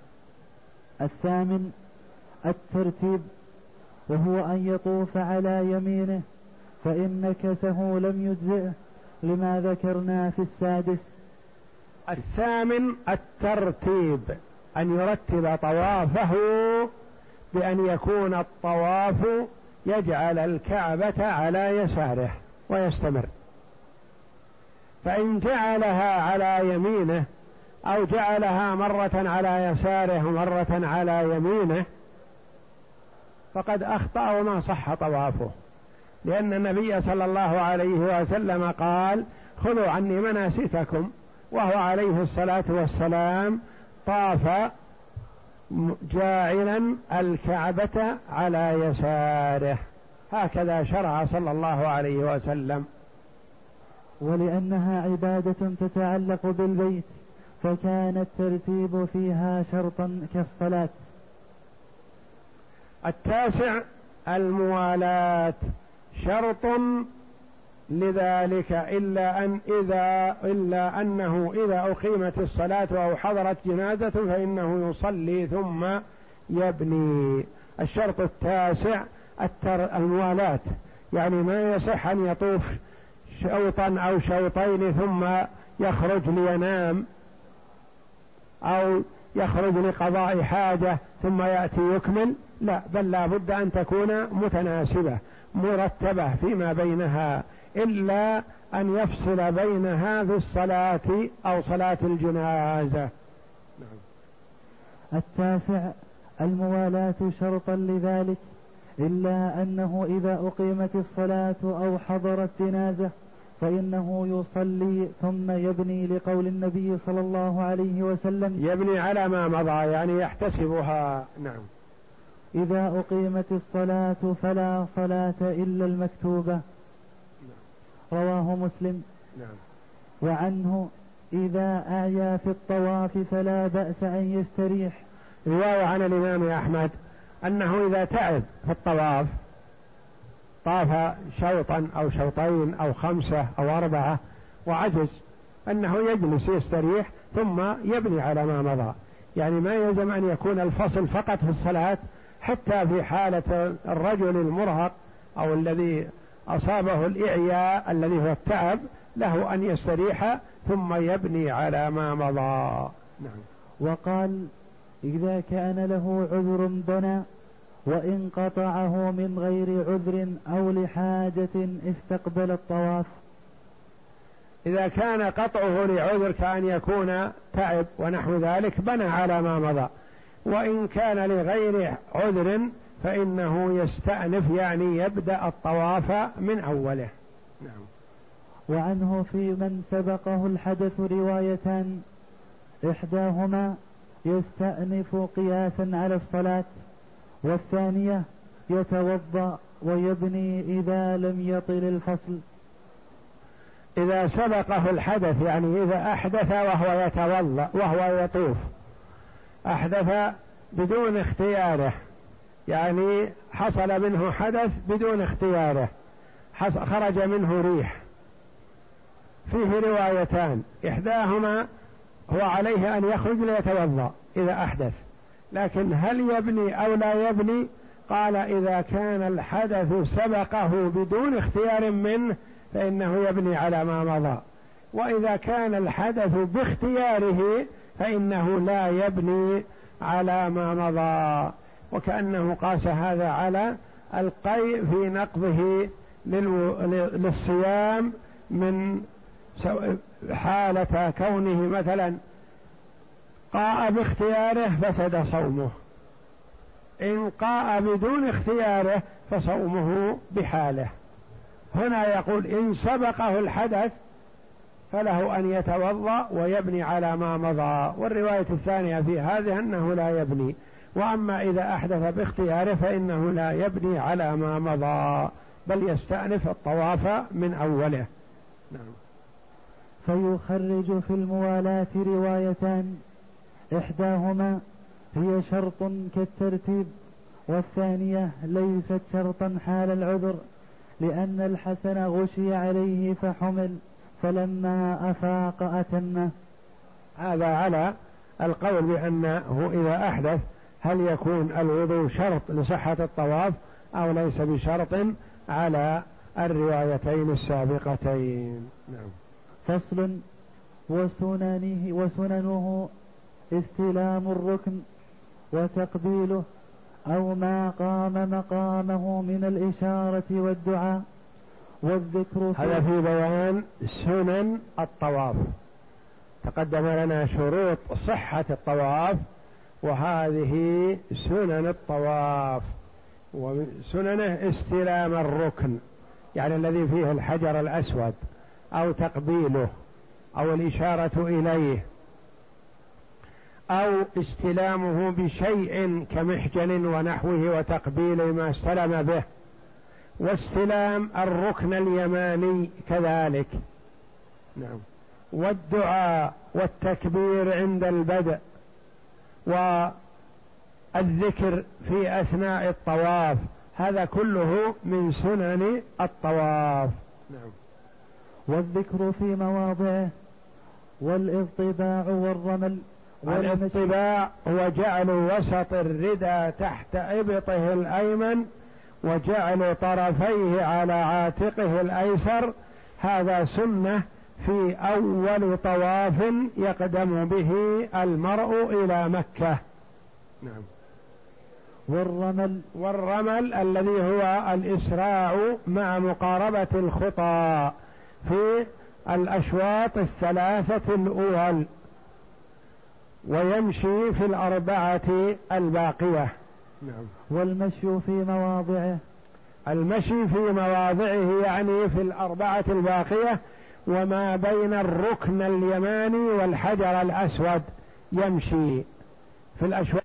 [1.01, 1.71] الثامن
[2.45, 3.21] الترتيب
[4.09, 6.21] وهو أن يطوف على يمينه
[6.83, 8.71] فإن نكسه لم يجزئه.
[9.23, 10.99] لما ذكرنا في السادس.
[12.09, 14.21] الثامن الترتيب.
[14.77, 16.35] أن يرتب طوافه
[17.53, 19.15] بأن يكون الطواف
[19.85, 22.31] يجعل الكعبة على يساره
[22.69, 23.25] ويستمر.
[25.05, 27.23] فإن جعلها على يمينه
[27.85, 31.85] أو جعلها مرة على يساره ومرة على يمينه
[33.53, 35.49] فقد أخطأ وما صح طوافه.
[36.25, 39.25] لأن النبي صلى الله عليه وسلم قال
[39.63, 41.11] خذوا عني مناسككم.
[41.51, 43.59] وهو عليه الصلاة والسلام
[44.05, 44.71] طاف
[46.11, 49.77] جاعلا الكعبة على يساره.
[50.31, 52.85] هكذا شرع صلى الله عليه وسلم.
[54.21, 57.03] ولأنها عبادة تتعلق بالبيت
[57.63, 60.89] فكان الترتيب فيها شرطا كالصلاة.
[63.05, 63.81] التاسع
[64.27, 65.53] الموالاة.
[66.25, 66.65] شرط
[67.89, 75.85] لذلك إلا أن إذا إلا أنه إذا أقيمت الصلاة أو حضرت جنازة فإنه يصلي ثم
[76.49, 77.45] يبني.
[77.79, 79.01] الشرط التاسع
[79.41, 80.59] التر الموالاة.
[81.13, 82.61] يعني ما يصح أن يطوف
[83.41, 85.25] شوطا أو شوطين ثم
[85.79, 87.05] يخرج لينام
[88.63, 89.01] أو
[89.35, 92.33] يخرج لقضاء حاجة ثم يأتي يكمل.
[92.61, 95.17] لا بل لا بد أن تكون متناسبة.
[95.55, 97.43] مرتبة فيما بينها
[97.75, 103.09] إلا أن يفصل بينها في الصلاة أو صلاة الجنازة.
[103.79, 103.99] نعم.
[105.13, 105.91] التاسع
[106.41, 108.37] الموالاة شرطا لذلك
[108.99, 113.09] إلا أنه إذا أقيمت الصلاة أو حضرت جنازة
[113.61, 118.65] فإنه يصلي ثم يبني لقول النبي صلى الله عليه وسلم.
[118.65, 121.25] يبني على ما مضى يعني يحتسبها.
[121.43, 121.61] نعم.
[122.55, 126.59] إذا أقيمت الصلاة فلا صلاة إلا المكتوبة.
[128.13, 129.03] رواه مسلم.
[129.39, 129.55] نعم.
[130.21, 130.89] وعنه
[131.33, 135.03] إذا أعيا في الطواف فلا بأس أن يستريح.
[135.47, 136.89] رواية عن الإمام أحمد
[137.45, 139.27] أنه إذا تعب في الطواف
[140.65, 144.19] طاف شوطا أو شوطين أو خمسة أو أربعة
[144.67, 145.07] وعجز
[145.67, 148.93] أنه يجلس يستريح ثم يبني على ما مضى.
[149.37, 151.97] يعني ما يلزم أن يكون الفصل فقط في الصلاة
[152.41, 154.91] حتى في حالة الرجل المرهق
[155.37, 156.09] أو الذي
[156.47, 158.79] أصابه الإعياء الذي هو التعب
[159.17, 162.89] له أن يستريح ثم يبني على ما مضى.
[163.19, 163.39] نعم.
[163.79, 164.47] وقال
[165.03, 167.21] إذا كان له عذر بنى
[167.85, 170.27] وإن قطعه من غير عذر
[170.57, 173.05] أو لحاجة استقبل الطواف.
[174.65, 179.87] إذا كان قطعه لعذر كأن يكون تعب ونحو ذلك بنى على ما مضى.
[180.45, 182.59] وإن كان لغير عذر
[183.03, 187.09] فإنه يستأنف يعني يبدأ الطواف من أوله.
[187.61, 187.81] نعم.
[188.69, 192.01] وعنه في من سبقه الحدث روايتان
[192.91, 193.75] إحداهما
[194.25, 196.63] يستأنف قياسا على الصلاة
[197.43, 198.21] والثانية
[198.69, 202.37] يتوضأ ويبني إذا لم يطل الفصل.
[203.97, 208.57] إذا سبقه الحدث يعني إذا أحدث وهو يتوضأ وهو يطوف.
[209.65, 210.33] أحدث
[210.71, 211.93] بدون اختياره.
[212.67, 215.89] يعني حصل منه حدث بدون اختياره.
[216.59, 217.95] خرج منه ريح.
[219.51, 220.63] فيه روايتان.
[220.87, 221.67] إحداهما
[222.29, 224.93] هو عليه أن يخرج ليتوضأ إذا أحدث.
[225.53, 227.67] لكن هل يبني أو لا يبني؟
[228.09, 232.35] قال إذا كان الحدث سبقه بدون اختيار منه
[232.73, 234.41] فإنه يبني على ما مضى.
[234.93, 237.65] وإذا كان الحدث باختياره
[238.01, 239.63] فإنه لا يبني
[240.01, 241.53] على ما مضى
[241.91, 243.75] وكأنه قاس هذا على
[244.13, 245.89] القيء في نقضه
[246.25, 248.13] للصيام
[248.49, 249.01] من
[250.31, 252.17] حالة كونه مثلا
[253.53, 255.69] قاء باختياره فسد صومه.
[257.01, 260.89] إن قاء بدون اختياره فصومه بحاله.
[261.75, 263.91] هنا يقول إن سبقه الحدث
[264.91, 268.01] فله أن يتوضأ ويبني على ما مضى.
[268.01, 270.55] والرواية الثانية في هذه أنه لا يبني.
[270.95, 275.29] وأما إذا أحدث باختياره فإنه لا يبني على ما مضى
[275.67, 278.05] بل يستأنف الطواف من أوله.
[278.71, 278.91] نعم.
[280.05, 282.97] فيخرج في الموالاة روايتان.
[283.77, 284.59] إحداهما
[285.15, 285.83] هي شرط
[286.15, 286.87] كالترتيب
[287.47, 290.35] والثانية ليست شرطا حال العذر
[291.01, 293.77] لأن الحسن غشي عليه فحمل.
[294.21, 296.29] فلما أفاق أتمه
[297.17, 297.93] هذا على
[298.41, 300.39] القول بأنه إذا أحدث
[300.81, 303.53] هل يكون الوضوء شرط لصحة الطواف
[303.95, 305.05] أو ليس بشرط
[305.49, 306.03] على
[306.39, 309.09] الروايتين السابقتين؟ نعم.
[309.67, 310.17] فصل
[310.89, 312.89] وسننه وسننه
[313.53, 314.79] استلام الركن
[315.53, 316.43] وتقبيله
[317.07, 321.01] أو ما قام مقامه من الإشارة والدعاء.
[321.83, 325.35] والذكر هذا في بيان سنن الطواف.
[326.43, 329.17] تقدم لنا شروط صحة الطواف
[329.83, 332.63] وهذه سنن الطواف
[333.33, 335.77] وسننه استلام الركن
[336.35, 338.13] يعني الذي فيه الحجر الأسود
[338.73, 339.69] أو تقبيله
[340.37, 341.85] أو الإشارة إليه
[343.71, 349.23] أو استلامه بشيء كمحجن ونحوه وتقبيل ما استلم به.
[350.19, 353.47] واستلام الركن اليماني كذلك.
[354.57, 354.79] نعم.
[355.33, 358.37] والدعاء والتكبير عند البدء
[360.95, 363.37] والذكر في أثناء الطواف
[363.75, 366.89] هذا كله من سنن الطواف.
[367.29, 367.51] نعم.
[368.47, 370.09] والذكر في مواضعه
[371.01, 372.77] والإضطباع والرمل
[373.23, 378.45] والاطباع هو جعل وسط الردى تحت إبطه الأيمن
[379.03, 382.53] وجعل طرفيه على عاتقه الأيسر
[382.99, 384.01] هذا سنة
[384.45, 387.51] في أول طواف يقدم به
[388.03, 389.57] المرء إلى مكة.
[390.41, 390.63] نعم.
[391.87, 392.61] والرمل.
[392.75, 397.71] والرمل الذي هو الإسراع مع مقاربة الخطى
[398.29, 398.65] في
[399.09, 401.65] الأشواط الثلاثة الأول
[403.27, 406.27] ويمشي في الأربعة الباقية.
[406.81, 407.05] نعم.
[407.29, 408.97] والمشي في مواضعه.
[409.67, 413.39] المشي في مواضعه يعني في الأربعة الباقية
[413.87, 417.61] وما بين الركن اليماني والحجر الأسود.
[418.11, 418.83] يمشي
[419.59, 420.03] في الأشواط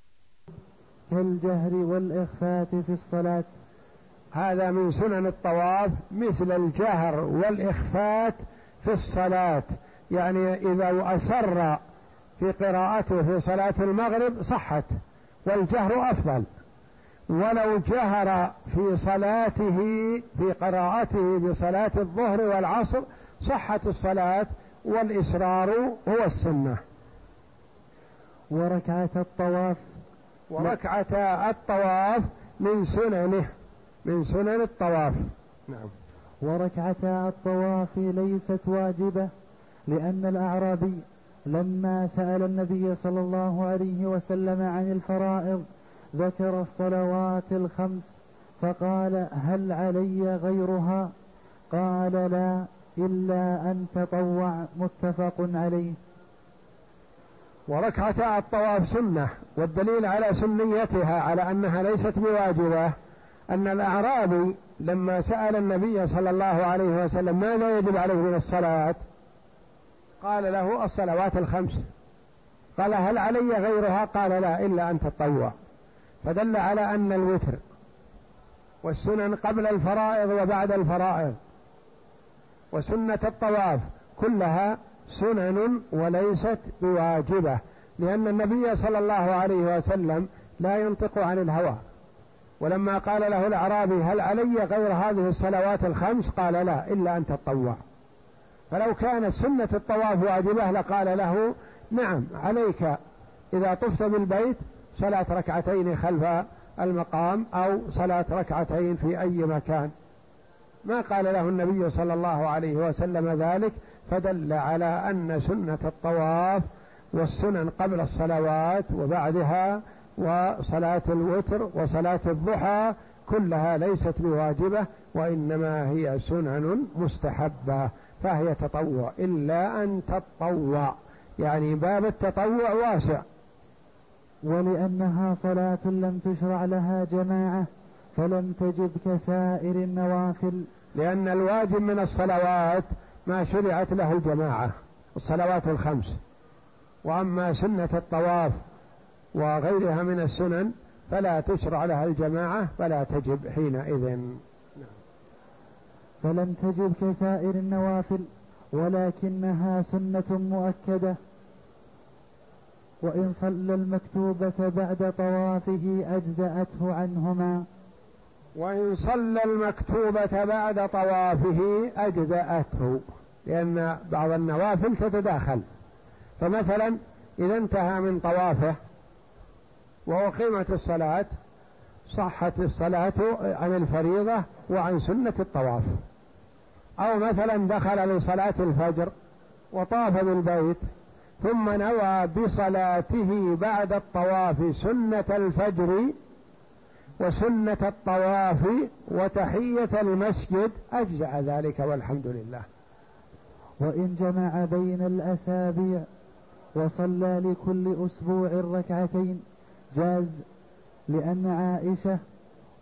[1.10, 3.44] كالجهر والإخفات في الصلاة.
[4.32, 8.34] هذا من سنن الطواف مثل الجهر والإخفات
[8.84, 9.62] في الصلاة.
[10.10, 11.78] يعني إذا أسر
[12.38, 14.84] في قراءته في صلاة المغرب صحت
[15.46, 16.44] والجهر أفضل.
[17.28, 19.76] ولو جهر في صلاته
[20.38, 23.02] في قراءته بصلاة الظهر والعصر
[23.40, 24.46] صحت الصلاة
[24.84, 25.70] والإسرار
[26.08, 26.76] هو السنة.
[28.50, 29.76] وركعة الطواف.
[30.50, 31.14] وركعة
[31.50, 32.22] الطواف
[32.60, 33.48] من سننه
[34.04, 35.14] من سنن الطواف.
[35.68, 35.88] نعم.
[36.42, 39.28] وركعتا الطواف ليست واجبة
[39.88, 40.98] لأن الأعرابي
[41.46, 45.64] لما سأل النبي صلى الله عليه وسلم عن الفرائض
[46.16, 48.10] ذكر الصلوات الخمس
[48.62, 51.10] فقال هل علي غيرها؟
[51.72, 52.64] قال لا
[52.98, 55.92] إلا أن تطوع متفق عليه.
[57.68, 62.92] وركعتا الطواف سنة والدليل على سنيتها على أنها ليست بواجبة
[63.50, 68.94] أن الأعرابي لما سأل النبي صلى الله عليه وسلم ماذا يجب عليه من الصلاة؟
[70.22, 71.80] قال له الصلوات الخمس.
[72.78, 75.52] قال هل علي غيرها؟ قال لا إلا أن تطوع.
[76.26, 77.54] فدل على أن الوتر
[78.82, 81.34] والسنن قبل الفرائض وبعد الفرائض
[82.72, 83.80] وسنة الطواف
[84.16, 87.58] كلها سنن وليست بواجبة
[87.98, 90.28] لأن النبي صلى الله عليه وسلم
[90.60, 91.74] لا ينطق عن الهوى.
[92.60, 97.74] ولما قال له الأعرابي هل علي غير هذه الصلوات الخمس؟ قال لا إلا أن تطوع.
[98.70, 101.54] فلو كانت سنة الطواف واجبة لقال له
[101.90, 102.96] نعم عليك
[103.52, 104.56] إذا طفت بالبيت
[104.98, 106.24] صلاة ركعتين خلف
[106.80, 109.90] المقام أو صلاة ركعتين في أي مكان.
[110.85, 113.72] ما قال له النبي صلى الله عليه وسلم ذلك
[114.11, 116.62] فدل على أن سنة الطواف
[117.12, 119.80] والسنن قبل الصلوات وبعدها
[120.18, 122.94] وصلاة الوتر وصلاة الضحى
[123.28, 127.90] كلها ليست بواجبة وإنما هي سنن مستحبة
[128.22, 130.94] فهي تطوع إلا أن تطوع.
[131.38, 133.20] يعني باب التطوع واسع.
[134.42, 137.66] ولأنها صلاة لم تشرع لها جماعة
[138.16, 140.64] فلم تجب كسائر النوافل.
[140.94, 142.85] لأن الواجب من الصلوات
[143.27, 144.70] ما شرعت له الجماعة
[145.16, 146.16] الصلوات الخمس.
[147.05, 148.53] وأما سنة الطواف
[149.35, 150.70] وغيرها من السنن
[151.11, 154.18] فلا تشرع لها الجماعة فلا تجب حينئذ.
[156.22, 158.20] فلم تجب كسائر النوافل
[158.72, 161.16] ولكنها سنة مؤكدة.
[163.02, 167.64] وإن صلى المكتوبة بعد طوافه أجزأته عنهما.
[168.56, 173.00] وإن صلى المكتوبة بعد طوافه أجزأته
[173.46, 175.61] لأن بعض النوافل تتداخل.
[176.40, 176.96] فمثلا
[177.38, 178.74] إذا انتهى من طوافه
[180.06, 181.26] وأقيمت الصلاة
[182.16, 185.82] صحت الصلاة عن الفريضة وعن سنة الطواف.
[186.98, 189.09] أو مثلا دخل لصلاة الفجر
[189.72, 190.76] وطاف بالبيت
[191.42, 196.05] ثم نوى بصلاته بعد الطواف سنة الفجر
[197.20, 198.66] وسنة الطواف
[199.09, 200.70] وتحية المسجد.
[200.92, 202.62] أجزع ذلك والحمد لله.
[203.81, 206.03] وإن جمع بين الأسابيع
[206.75, 209.40] وصلى لكل أسبوع ركعتين
[209.94, 210.25] جاز
[211.09, 212.18] لأن عائشة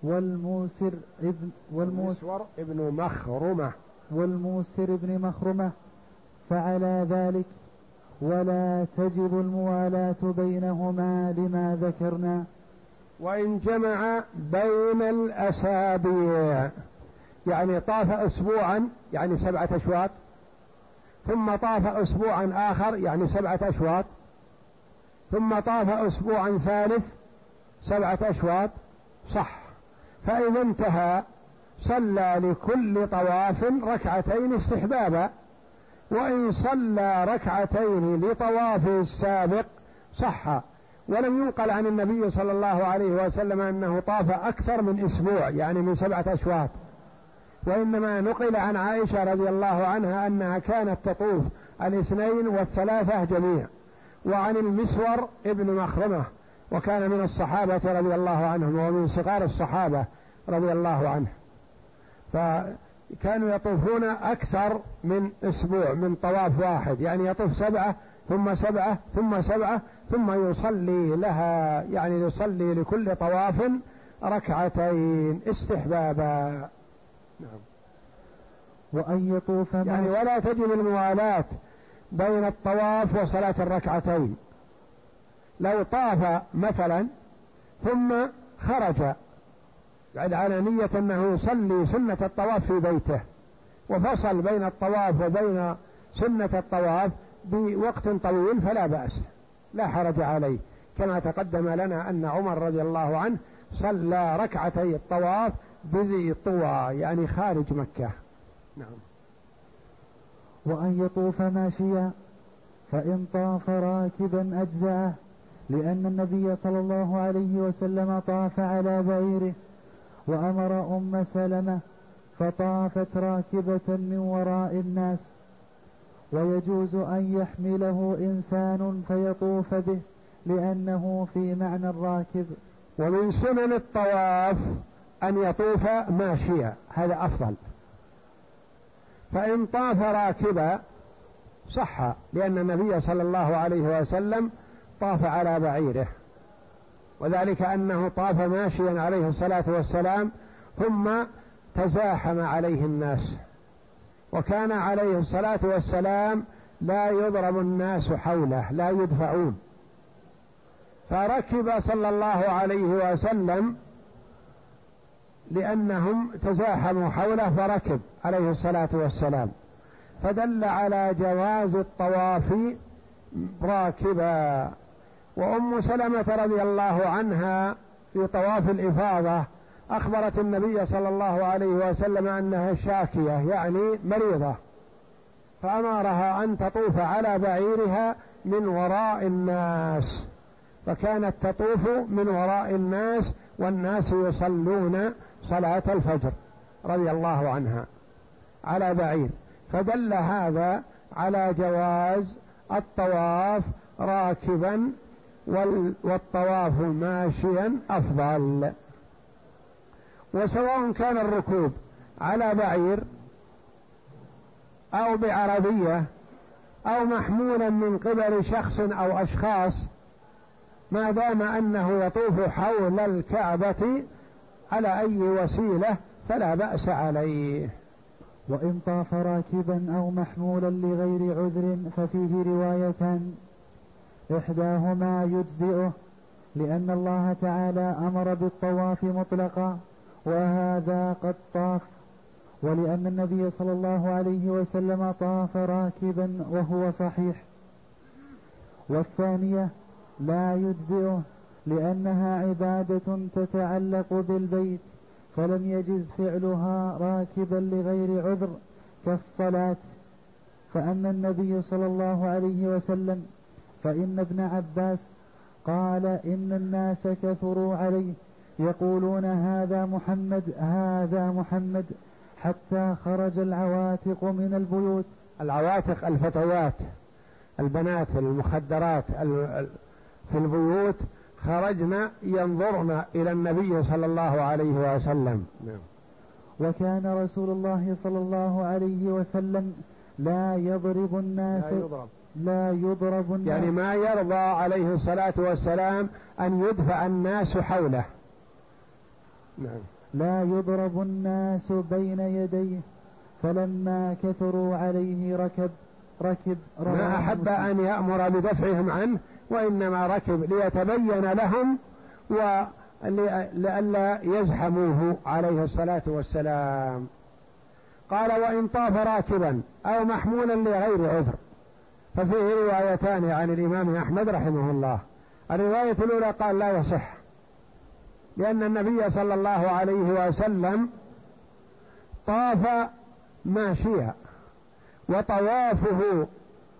[0.02, 3.72] والموسر ابن والموسر ابن مخرمة.
[4.10, 5.70] والموسر ابن مخرمة
[6.50, 7.44] فعلى ذلك
[8.24, 12.44] ولا تجب الموالاة بينهما لما ذكرنا.
[13.20, 16.70] وإن جمع بين الأسابيع
[17.46, 20.10] يعني طاف أسبوعا يعني سبعة أشواط
[21.26, 24.04] ثم طاف أسبوعا آخر يعني سبعة أشواط
[25.30, 27.04] ثم طاف أسبوعا ثالث
[27.82, 28.70] سبعة أشواط
[29.28, 29.58] صح.
[30.26, 31.22] فإذا انتهى
[31.80, 35.30] صلى لكل طواف ركعتين استحبابا.
[36.10, 39.66] وإن صلى ركعتين لطوافه السابق
[40.14, 40.60] صح.
[41.08, 45.94] ولم ينقل عن النبي صلى الله عليه وسلم أنه طاف أكثر من أسبوع يعني من
[45.94, 46.70] سبعة أشواط.
[47.66, 51.44] وإنما نقل عن عائشة رضي الله عنها أنها كانت تطوف
[51.82, 53.66] الاثنين والثلاثة جميع.
[54.26, 56.24] وعن المسور ابن مخرمة
[56.72, 60.04] وكان من الصحابة رضي الله عنهم ومن صغار الصحابة
[60.48, 61.28] رضي الله عنه.
[63.10, 67.00] فكانوا يطوفون أكثر من أسبوع من طواف واحد.
[67.00, 67.96] يعني يطوف سبعة
[68.28, 69.80] ثم سبعة ثم سبعة
[70.10, 71.82] ثم يصلي لها.
[71.82, 73.54] يعني يصلي لكل طواف
[74.22, 76.68] ركعتين استحبابا.
[77.40, 77.60] نعم.
[78.92, 81.44] وأن يطوف يعني ولا تجب الموالاة
[82.12, 84.36] بين الطواف وصلاة الركعتين.
[85.60, 87.06] لو طاف مثلا
[87.84, 88.14] ثم
[88.58, 89.14] خرج
[90.16, 93.20] على نية أنه يصلي سنة الطواف في بيته
[93.90, 95.74] وفصل بين الطواف وبين
[96.14, 97.12] سنة الطواف
[97.44, 99.20] بوقت طويل فلا بأس
[99.74, 100.58] لا حرج عليه.
[100.98, 103.36] كما تقدم لنا أن عمر رضي الله عنه
[103.72, 105.52] صلى ركعتي الطواف
[105.84, 108.10] بذي طوى يعني خارج مكة.
[108.76, 108.94] نعم.
[110.66, 112.10] وأن يطوف ماشيا
[112.92, 115.12] فإن طاف راكبا أجزأه
[115.70, 119.52] لأن النبي صلى الله عليه وسلم طاف على بعيره.
[120.26, 121.78] وأمر أم سلمة
[122.38, 125.18] فطافت راكبة من وراء الناس
[126.32, 129.98] ويجوز أن يحمله إنسان فيطوف به
[130.46, 132.46] لأنه في معنى الراكب.
[132.98, 134.56] ومن سنن الطواف
[135.22, 137.54] أن يطوف ماشيا هذا أفضل.
[139.32, 140.80] فإن طاف راكبا
[141.68, 144.50] صح لأن النبي صلى الله عليه وسلم
[145.00, 146.06] طاف على بعيره.
[147.20, 150.30] وذلك أنه طاف ماشيا عليه الصلاة والسلام
[150.78, 151.10] ثم
[151.74, 153.36] تزاحم عليه الناس.
[154.32, 156.44] وكان عليه الصلاة والسلام
[156.80, 159.58] لا يضرب الناس حوله لا يدفعون.
[161.10, 163.76] فركب صلى الله عليه وسلم
[165.50, 169.50] لأنهم تزاحموا حوله فركب عليه الصلاة والسلام.
[170.22, 172.54] فدل على جواز الطواف
[173.62, 174.70] راكبا.
[175.36, 177.74] وأم سلمة رضي الله عنها
[178.12, 179.44] في طواف الإفاضة
[179.90, 184.54] أخبرت النبي صلى الله عليه وسلم أنها شاكية يعني مريضة.
[185.62, 190.26] فأمرها أن تطوف على بعيرها من وراء الناس.
[190.86, 196.32] فكانت تطوف من وراء الناس والناس يصلون صلاة الفجر
[196.84, 197.86] رضي الله عنها
[198.64, 199.28] على بعير.
[199.72, 200.82] فدل هذا
[201.16, 202.36] على جواز
[202.72, 203.62] الطواف
[204.00, 204.92] راكبا
[206.04, 208.72] والطواف ماشيا أفضل.
[210.34, 211.72] وسواء كان الركوب
[212.20, 213.04] على بعير
[214.94, 216.04] أو بعربية
[216.86, 219.74] أو محمولا من قبل شخص أو أشخاص
[220.92, 224.02] ما دام أنه يطوف حول الكعبة
[224.72, 225.96] على أي وسيلة
[226.28, 227.68] فلا بأس عليه.
[228.48, 233.34] وإن طاف راكبا أو محمولا لغير عذر ففيه روايتان.
[234.32, 235.92] إحداهما يجزئه
[236.56, 239.78] لأن الله تعالى أمر بالطواف مطلقا
[240.26, 241.82] وهذا قد طاف
[242.62, 247.42] ولأن النبي صلى الله عليه وسلم طاف راكبا وهو صحيح.
[248.88, 249.68] والثانية
[250.20, 251.22] لا يجزئه
[251.66, 254.80] لأنها عبادة تتعلق بالبيت
[255.36, 258.48] فلم يجز فعلها راكبا لغير عذر
[259.04, 259.76] كالصلاة.
[260.72, 263.26] فأما النبي صلى الله عليه وسلم
[263.84, 264.98] فإن ابن عباس
[265.66, 268.12] قال إن الناس كثروا عليه
[268.58, 271.84] يقولون هذا محمد هذا محمد
[272.36, 275.04] حتى خرج العواتق من البيوت.
[275.40, 276.74] العواتق الفتيات
[277.60, 279.04] البنات المخدرات
[280.30, 280.96] في البيوت
[281.38, 285.46] خرجنا ينظرن إلى النبي صلى الله عليه وسلم.
[285.66, 285.78] نعم.
[286.60, 289.74] وكان رسول الله صلى الله عليه وسلم
[290.18, 292.08] لا يضرب الناس لا يضرب.
[292.36, 293.48] لا يضرب الناس.
[293.48, 296.08] يعني ما يرضى عليه الصلاة والسلام
[296.40, 298.04] أن يدفع الناس حوله.
[299.58, 299.80] نعم.
[300.14, 302.80] لا يضرب الناس بين يديه
[303.42, 305.70] فلما كثروا عليه ركب
[306.22, 309.18] ركب ما أحب أن يأمر بدفعهم عنه
[309.50, 311.78] وإنما ركب ليتبين لهم
[313.04, 317.06] ولئلا يزحموه عليه الصلاة والسلام.
[318.10, 321.34] قال وإن طاف راكبا أو محمولا لغير عذر.
[322.16, 324.98] ففيه روايتان عن الإمام أحمد رحمه الله.
[325.50, 327.14] الرواية الأولى قال لا يصح
[328.36, 330.88] لأن النبي صلى الله عليه وسلم
[332.26, 332.88] طاف
[333.44, 334.14] ماشيا
[335.08, 336.26] وطوافه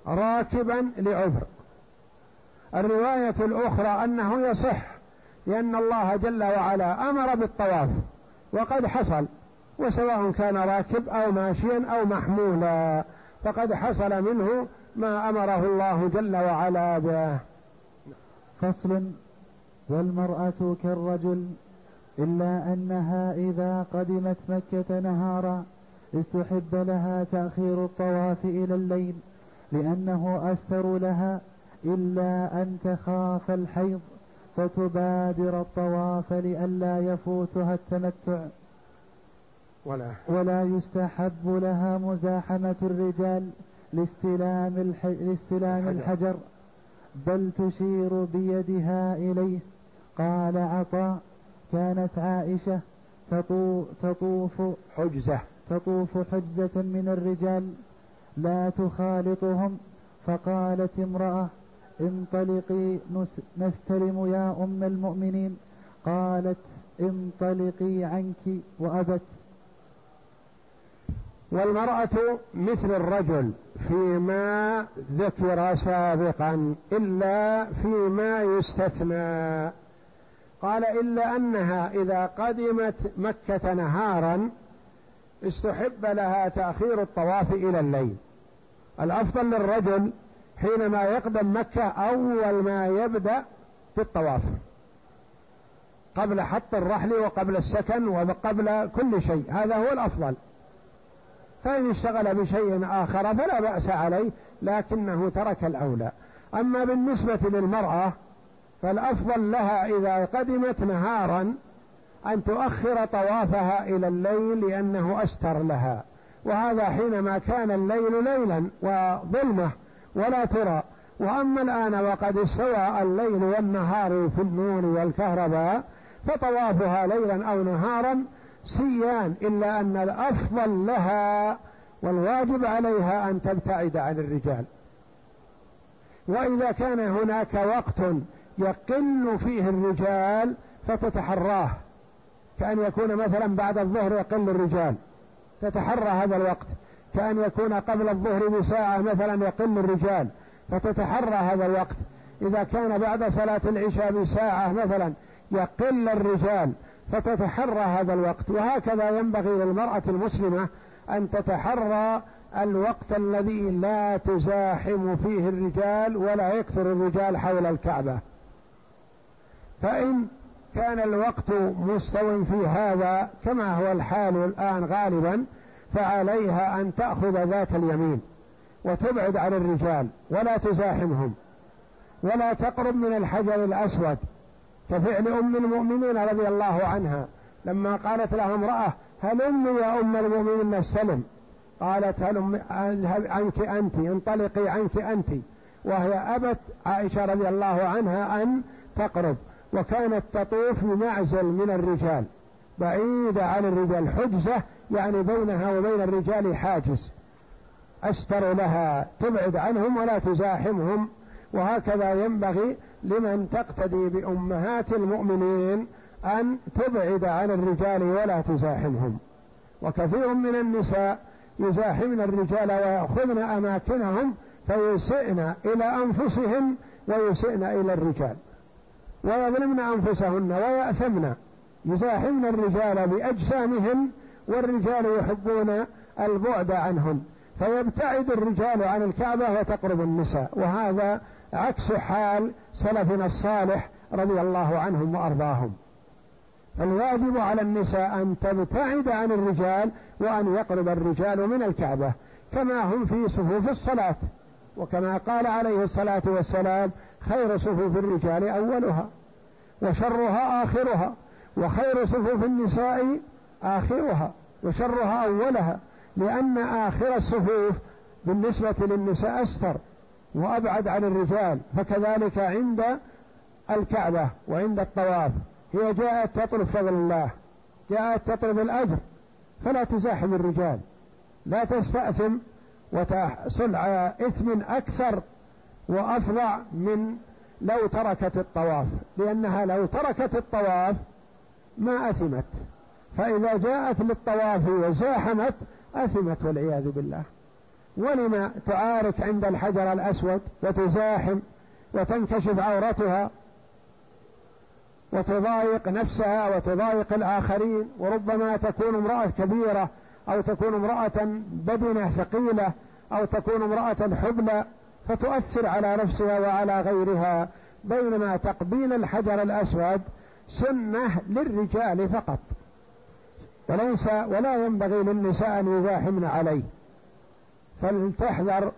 [0.07, 1.43] راكبا لعذر.
[2.74, 4.95] الرواية الأخرى أنه يصح
[5.47, 7.91] لأن الله جل وعلا أمر بالطواف
[8.53, 9.26] وقد حصل
[9.78, 13.05] وسواء كان راكب أو ماشيا أو محمولا
[13.45, 14.66] فقد حصل منه
[14.97, 17.38] ما أمره الله جل وعلا به.
[18.61, 19.11] فصل.
[19.88, 21.47] والمرأة كالرجل
[22.18, 25.64] إلا أنها إذا قدمت مكة نهارا
[26.14, 29.14] استحب لها تأخير الطواف إلى الليل
[29.72, 31.40] لأنه أستر لها
[31.84, 34.01] إلا أن تخاف الحيض
[34.57, 38.47] فتبادر الطواف لئلا يفوتها التمتع.
[39.84, 40.11] ولا.
[40.28, 43.51] ولا يستحب لها مزاحمة الرجال
[43.95, 45.07] لاستلام, الح...
[45.07, 46.34] لاستلام الحجر.
[47.26, 49.59] بل تشير بيدها إليه.
[50.18, 51.18] قال عطاء
[51.72, 52.80] كانت عائشة
[54.03, 54.62] تطوف
[54.97, 55.40] حجزة.
[55.70, 57.64] تطوف حجزة من الرجال
[58.36, 59.78] لا تخالطهم.
[60.26, 61.49] فقالت امرأة
[62.01, 62.99] انطلقي
[63.59, 65.57] نستلم يا أم المؤمنين.
[66.07, 66.59] قالت
[67.01, 68.45] انطلقي عنك
[68.78, 69.20] وأبت
[71.55, 73.52] والمرأة مثل الرجل
[73.88, 79.72] فيما ذكر سابقا إلا فيما يستثنى.
[80.62, 84.50] قال إلا أنها إذا قدمت مكة نهارا
[85.44, 88.16] استحب لها تأخير الطواف إلى الليل.
[89.00, 90.11] الأفضل للرجل
[90.57, 93.44] حينما يقدم مكة أول ما يبدأ
[93.96, 94.42] بالطواف
[96.16, 99.44] قبل حط الرحل وقبل السكن وقبل كل شيء.
[99.48, 100.34] هذا هو الأفضل.
[101.65, 104.31] فإن اشتغل بشيء آخر فلا بأس عليه
[104.62, 106.12] لكنه ترك الأولى.
[106.55, 108.12] أما بالنسبة للمرأة
[108.83, 111.55] فالأفضل لها إذا قدمت نهارا
[112.27, 116.05] أن تؤخر طوافها إلى الليل لأنه أستر لها.
[116.45, 119.71] وهذا حينما كان الليل ليلا وظلمة
[120.15, 120.83] ولا ترى.
[121.21, 125.85] وأما الآن وقد استوى الليل والنهار في النور والكهرباء
[126.27, 128.25] فطوافها ليلا أو نهارا
[128.65, 131.59] سيان إلا أن الأفضل لها
[132.03, 134.65] والواجب عليها أن تبتعد عن الرجال.
[136.29, 138.01] وإذا كان هناك وقت
[138.59, 140.55] يقل فيه الرجال
[140.87, 141.71] فتتحراه.
[142.61, 144.95] كأن يكون مثلا بعد الظهر يقل الرجال.
[145.62, 146.67] تتحرى هذا الوقت.
[147.15, 150.29] كأن يكون قبل الظهر بساعة مثلا يقل الرجال.
[150.71, 151.97] فتتحرى هذا الوقت.
[152.43, 155.12] إذا كان بعد صلاة العشاء بساعة مثلا
[155.53, 156.73] يقل الرجال.
[157.12, 158.50] فتتحرى هذا الوقت.
[158.50, 160.68] وهكذا ينبغي للمرأة المسلمة
[161.11, 162.22] أن تتحرى
[162.59, 168.18] الوقت الذي لا تزاحم فيه الرجال ولا يكثر الرجال حول الكعبة.
[169.82, 170.26] فإن
[170.74, 175.44] كان الوقت مستو في هذا كما هو الحال الآن غالبا
[175.94, 178.20] فعليها أن تأخذ ذات اليمين
[178.84, 181.34] وتبعد عن الرجال ولا تزاحمهم
[182.22, 184.18] ولا تقرب من الحجر الأسود
[184.91, 187.26] كفعل أم المؤمنين رضي الله عنها.
[187.64, 191.22] لما قالت لها امرأة هلم يا أم المؤمنين نستلم
[191.80, 195.28] قالت هلم اذهب عنك أنت؟ انطلقي عنك أنت.
[195.85, 198.62] وهي أبت عائشة رضي الله عنها أن
[198.97, 199.37] تقرب
[199.72, 202.24] وكانت تطوف بمعزل من الرجال
[202.78, 204.09] بعيدة عن الرجال.
[204.09, 207.12] حجزة يعني بينها وبين الرجال حاجز.
[208.05, 211.09] أستر لها تبعد عنهم ولا تزاحمهم.
[211.55, 215.86] وهكذا ينبغي لمن تقتدي بأمهات المؤمنين
[216.24, 219.18] أن تبعد عن الرجال ولا تزاحمهم.
[219.82, 221.18] وكثير من النساء
[221.59, 224.34] يزاحمن الرجال ويأخذن أماكنهم
[224.66, 226.74] فيسئن إلى أنفسهن
[227.09, 228.36] ويسئن إلى الرجال.
[229.24, 231.34] ويظلمن أنفسهن ويأثمن.
[231.84, 234.09] يزاحمن الرجال بأجسامهن
[234.48, 235.84] والرجال يحبون
[236.20, 237.20] البعد عنهن
[237.59, 240.50] فيبتعد الرجال عن الكعبة وتقرب النساء.
[240.52, 241.20] وهذا
[241.55, 245.72] عكس حال سلفنا الصالح رضي الله عنهم وأرضاهم.
[246.80, 249.90] الواجب على النساء أن تبتعد عن الرجال
[250.20, 252.12] وأن يقرب الرجال من الكعبة
[252.52, 254.16] كما هم في صفوف الصلاة.
[254.76, 256.90] وكما قال عليه الصلاة والسلام
[257.20, 259.09] خير صفوف الرجال أولها
[259.82, 261.14] وشرها آخرها
[261.57, 263.20] وخير صفوف النساء
[263.62, 264.32] آخرها
[264.62, 265.78] وشرها أولها
[266.16, 267.76] لأن آخر الصفوف
[268.24, 269.76] بالنسبة للنساء أستر.
[270.35, 272.85] وأبعد عن الرجال فكذلك عند
[273.70, 275.32] الكعبة وعند الطواف.
[275.72, 277.30] هي جاءت تطلب فضل الله
[277.91, 278.97] جاءت تطلب الأجر
[279.64, 280.78] فلا تزاحم الرجال.
[281.47, 282.37] لا تستأثم
[282.93, 285.22] وتحصل على إثم أكثر
[285.89, 287.16] وأفظع من
[287.61, 290.97] لو تركت الطواف لأنها لو تركت الطواف
[291.78, 292.45] ما أثمت.
[293.16, 295.55] فإذا جاءت للطواف وزاحمت
[295.95, 297.22] أثمت والعياذ بالله.
[297.97, 301.38] ولم تعارك عند الحجر الأسود وتزاحم
[301.95, 303.30] وتنكشف عورتها
[305.12, 309.88] وتضايق نفسها وتضايق الآخرين وربما تكون امرأة كبيرة
[310.28, 312.72] أو تكون امرأة بدنة ثقيلة
[313.12, 314.64] أو تكون امرأة حبلى
[315.09, 317.49] فتؤثر على نفسها وعلى غيرها
[317.84, 320.01] بينما تقبيل الحجر الأسود
[320.49, 322.38] سنة للرجال فقط.
[323.68, 326.62] وليس ولا ينبغي للنساء أن يزاحمن عليه.
[327.83, 328.72] فلتحذر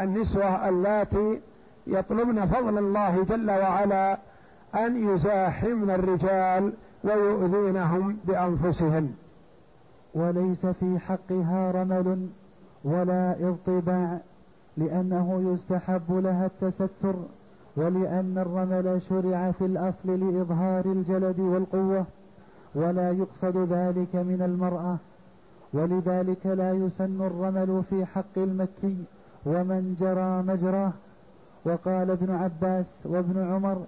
[0.00, 1.40] النسوة اللاتي
[1.86, 4.18] يطلبن فضل الله جل وعلا
[4.74, 6.72] أن يزاحمن الرجال
[7.04, 9.14] ويؤذينهم بأنفسهن.
[10.14, 12.28] وليس في حقها رمل
[12.84, 14.18] ولا اضطباع
[14.76, 17.14] لأنه يستحب لها التستر
[17.76, 22.06] ولأن الرمل شرع في الأصل لإظهار الجلد والقوة
[22.74, 24.96] ولا يقصد ذلك من المرأة.
[25.72, 29.04] ولذلك لا يسن الرمل في حق المكي
[29.46, 30.92] ومن جرى مجراه.
[31.64, 33.86] وقال ابن عباس وابن عمر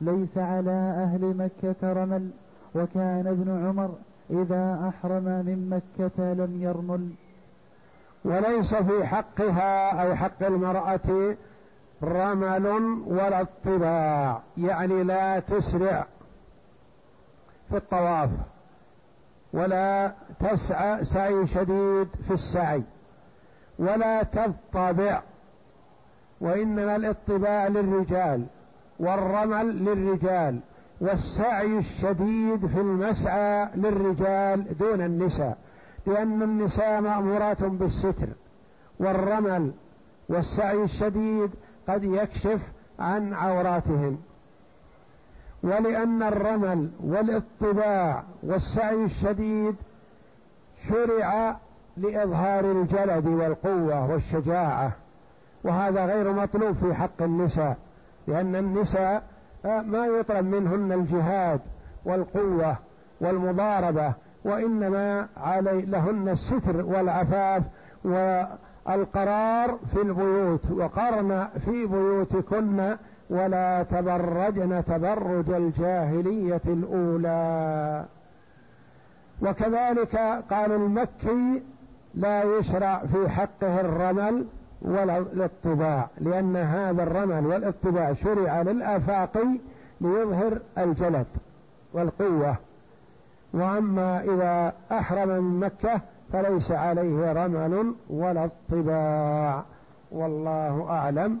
[0.00, 2.30] ليس على أهل مكة رمل
[2.74, 3.90] وكان ابن عمر
[4.30, 7.10] إذا أحرم من مكة لم يرمل.
[8.24, 11.36] وليس في حقها أو حق المرأة
[12.02, 12.66] رمل
[13.06, 16.06] ولا اطباع يعني لا تسرع
[17.70, 18.30] في الطواف.
[19.52, 22.82] ولا تسعى سعي شديد في السعي
[23.78, 25.22] ولا تضطبع
[26.40, 28.46] وإنما الاطباع للرجال
[29.00, 30.60] والرمل للرجال
[31.00, 35.58] والسعي الشديد في المسعى للرجال دون النساء
[36.06, 38.28] لأن النساء مأمورات بالستر
[39.00, 39.72] والرمل
[40.28, 41.50] والسعي الشديد
[41.88, 42.60] قد يكشف
[42.98, 44.18] عن عوراتهن.
[45.62, 49.74] ولأن الرمل والاطباع والسعي الشديد
[50.88, 51.56] شرع
[51.96, 54.92] لإظهار الجلد والقوة والشجاعة
[55.64, 57.76] وهذا غير مطلوب في حق النساء
[58.26, 59.22] لأن النساء
[59.64, 61.60] ما يطلب منهن الجهاد
[62.04, 62.76] والقوة
[63.20, 64.12] والمضاربة
[64.44, 67.62] وإنما علي لهن الستر والعفاف
[68.04, 72.96] والقرار في البيوت وقرن في بيوتكن
[73.30, 78.04] ولا تبرجن تبرج الجاهلية الأولى.
[79.42, 80.16] وكذلك
[80.50, 81.62] قال المكي
[82.14, 84.46] لا يشرع في حقه الرمل
[84.82, 89.58] ولا الاطباع لأن هذا الرمل والاطباع شرع للآفاقي
[90.00, 91.26] ليظهر الجلد
[91.92, 92.56] والقوة.
[93.54, 96.00] وأما إذا أحرم من مكة
[96.32, 99.64] فليس عليه رمل ولا اطباع.
[100.12, 101.40] والله أعلم.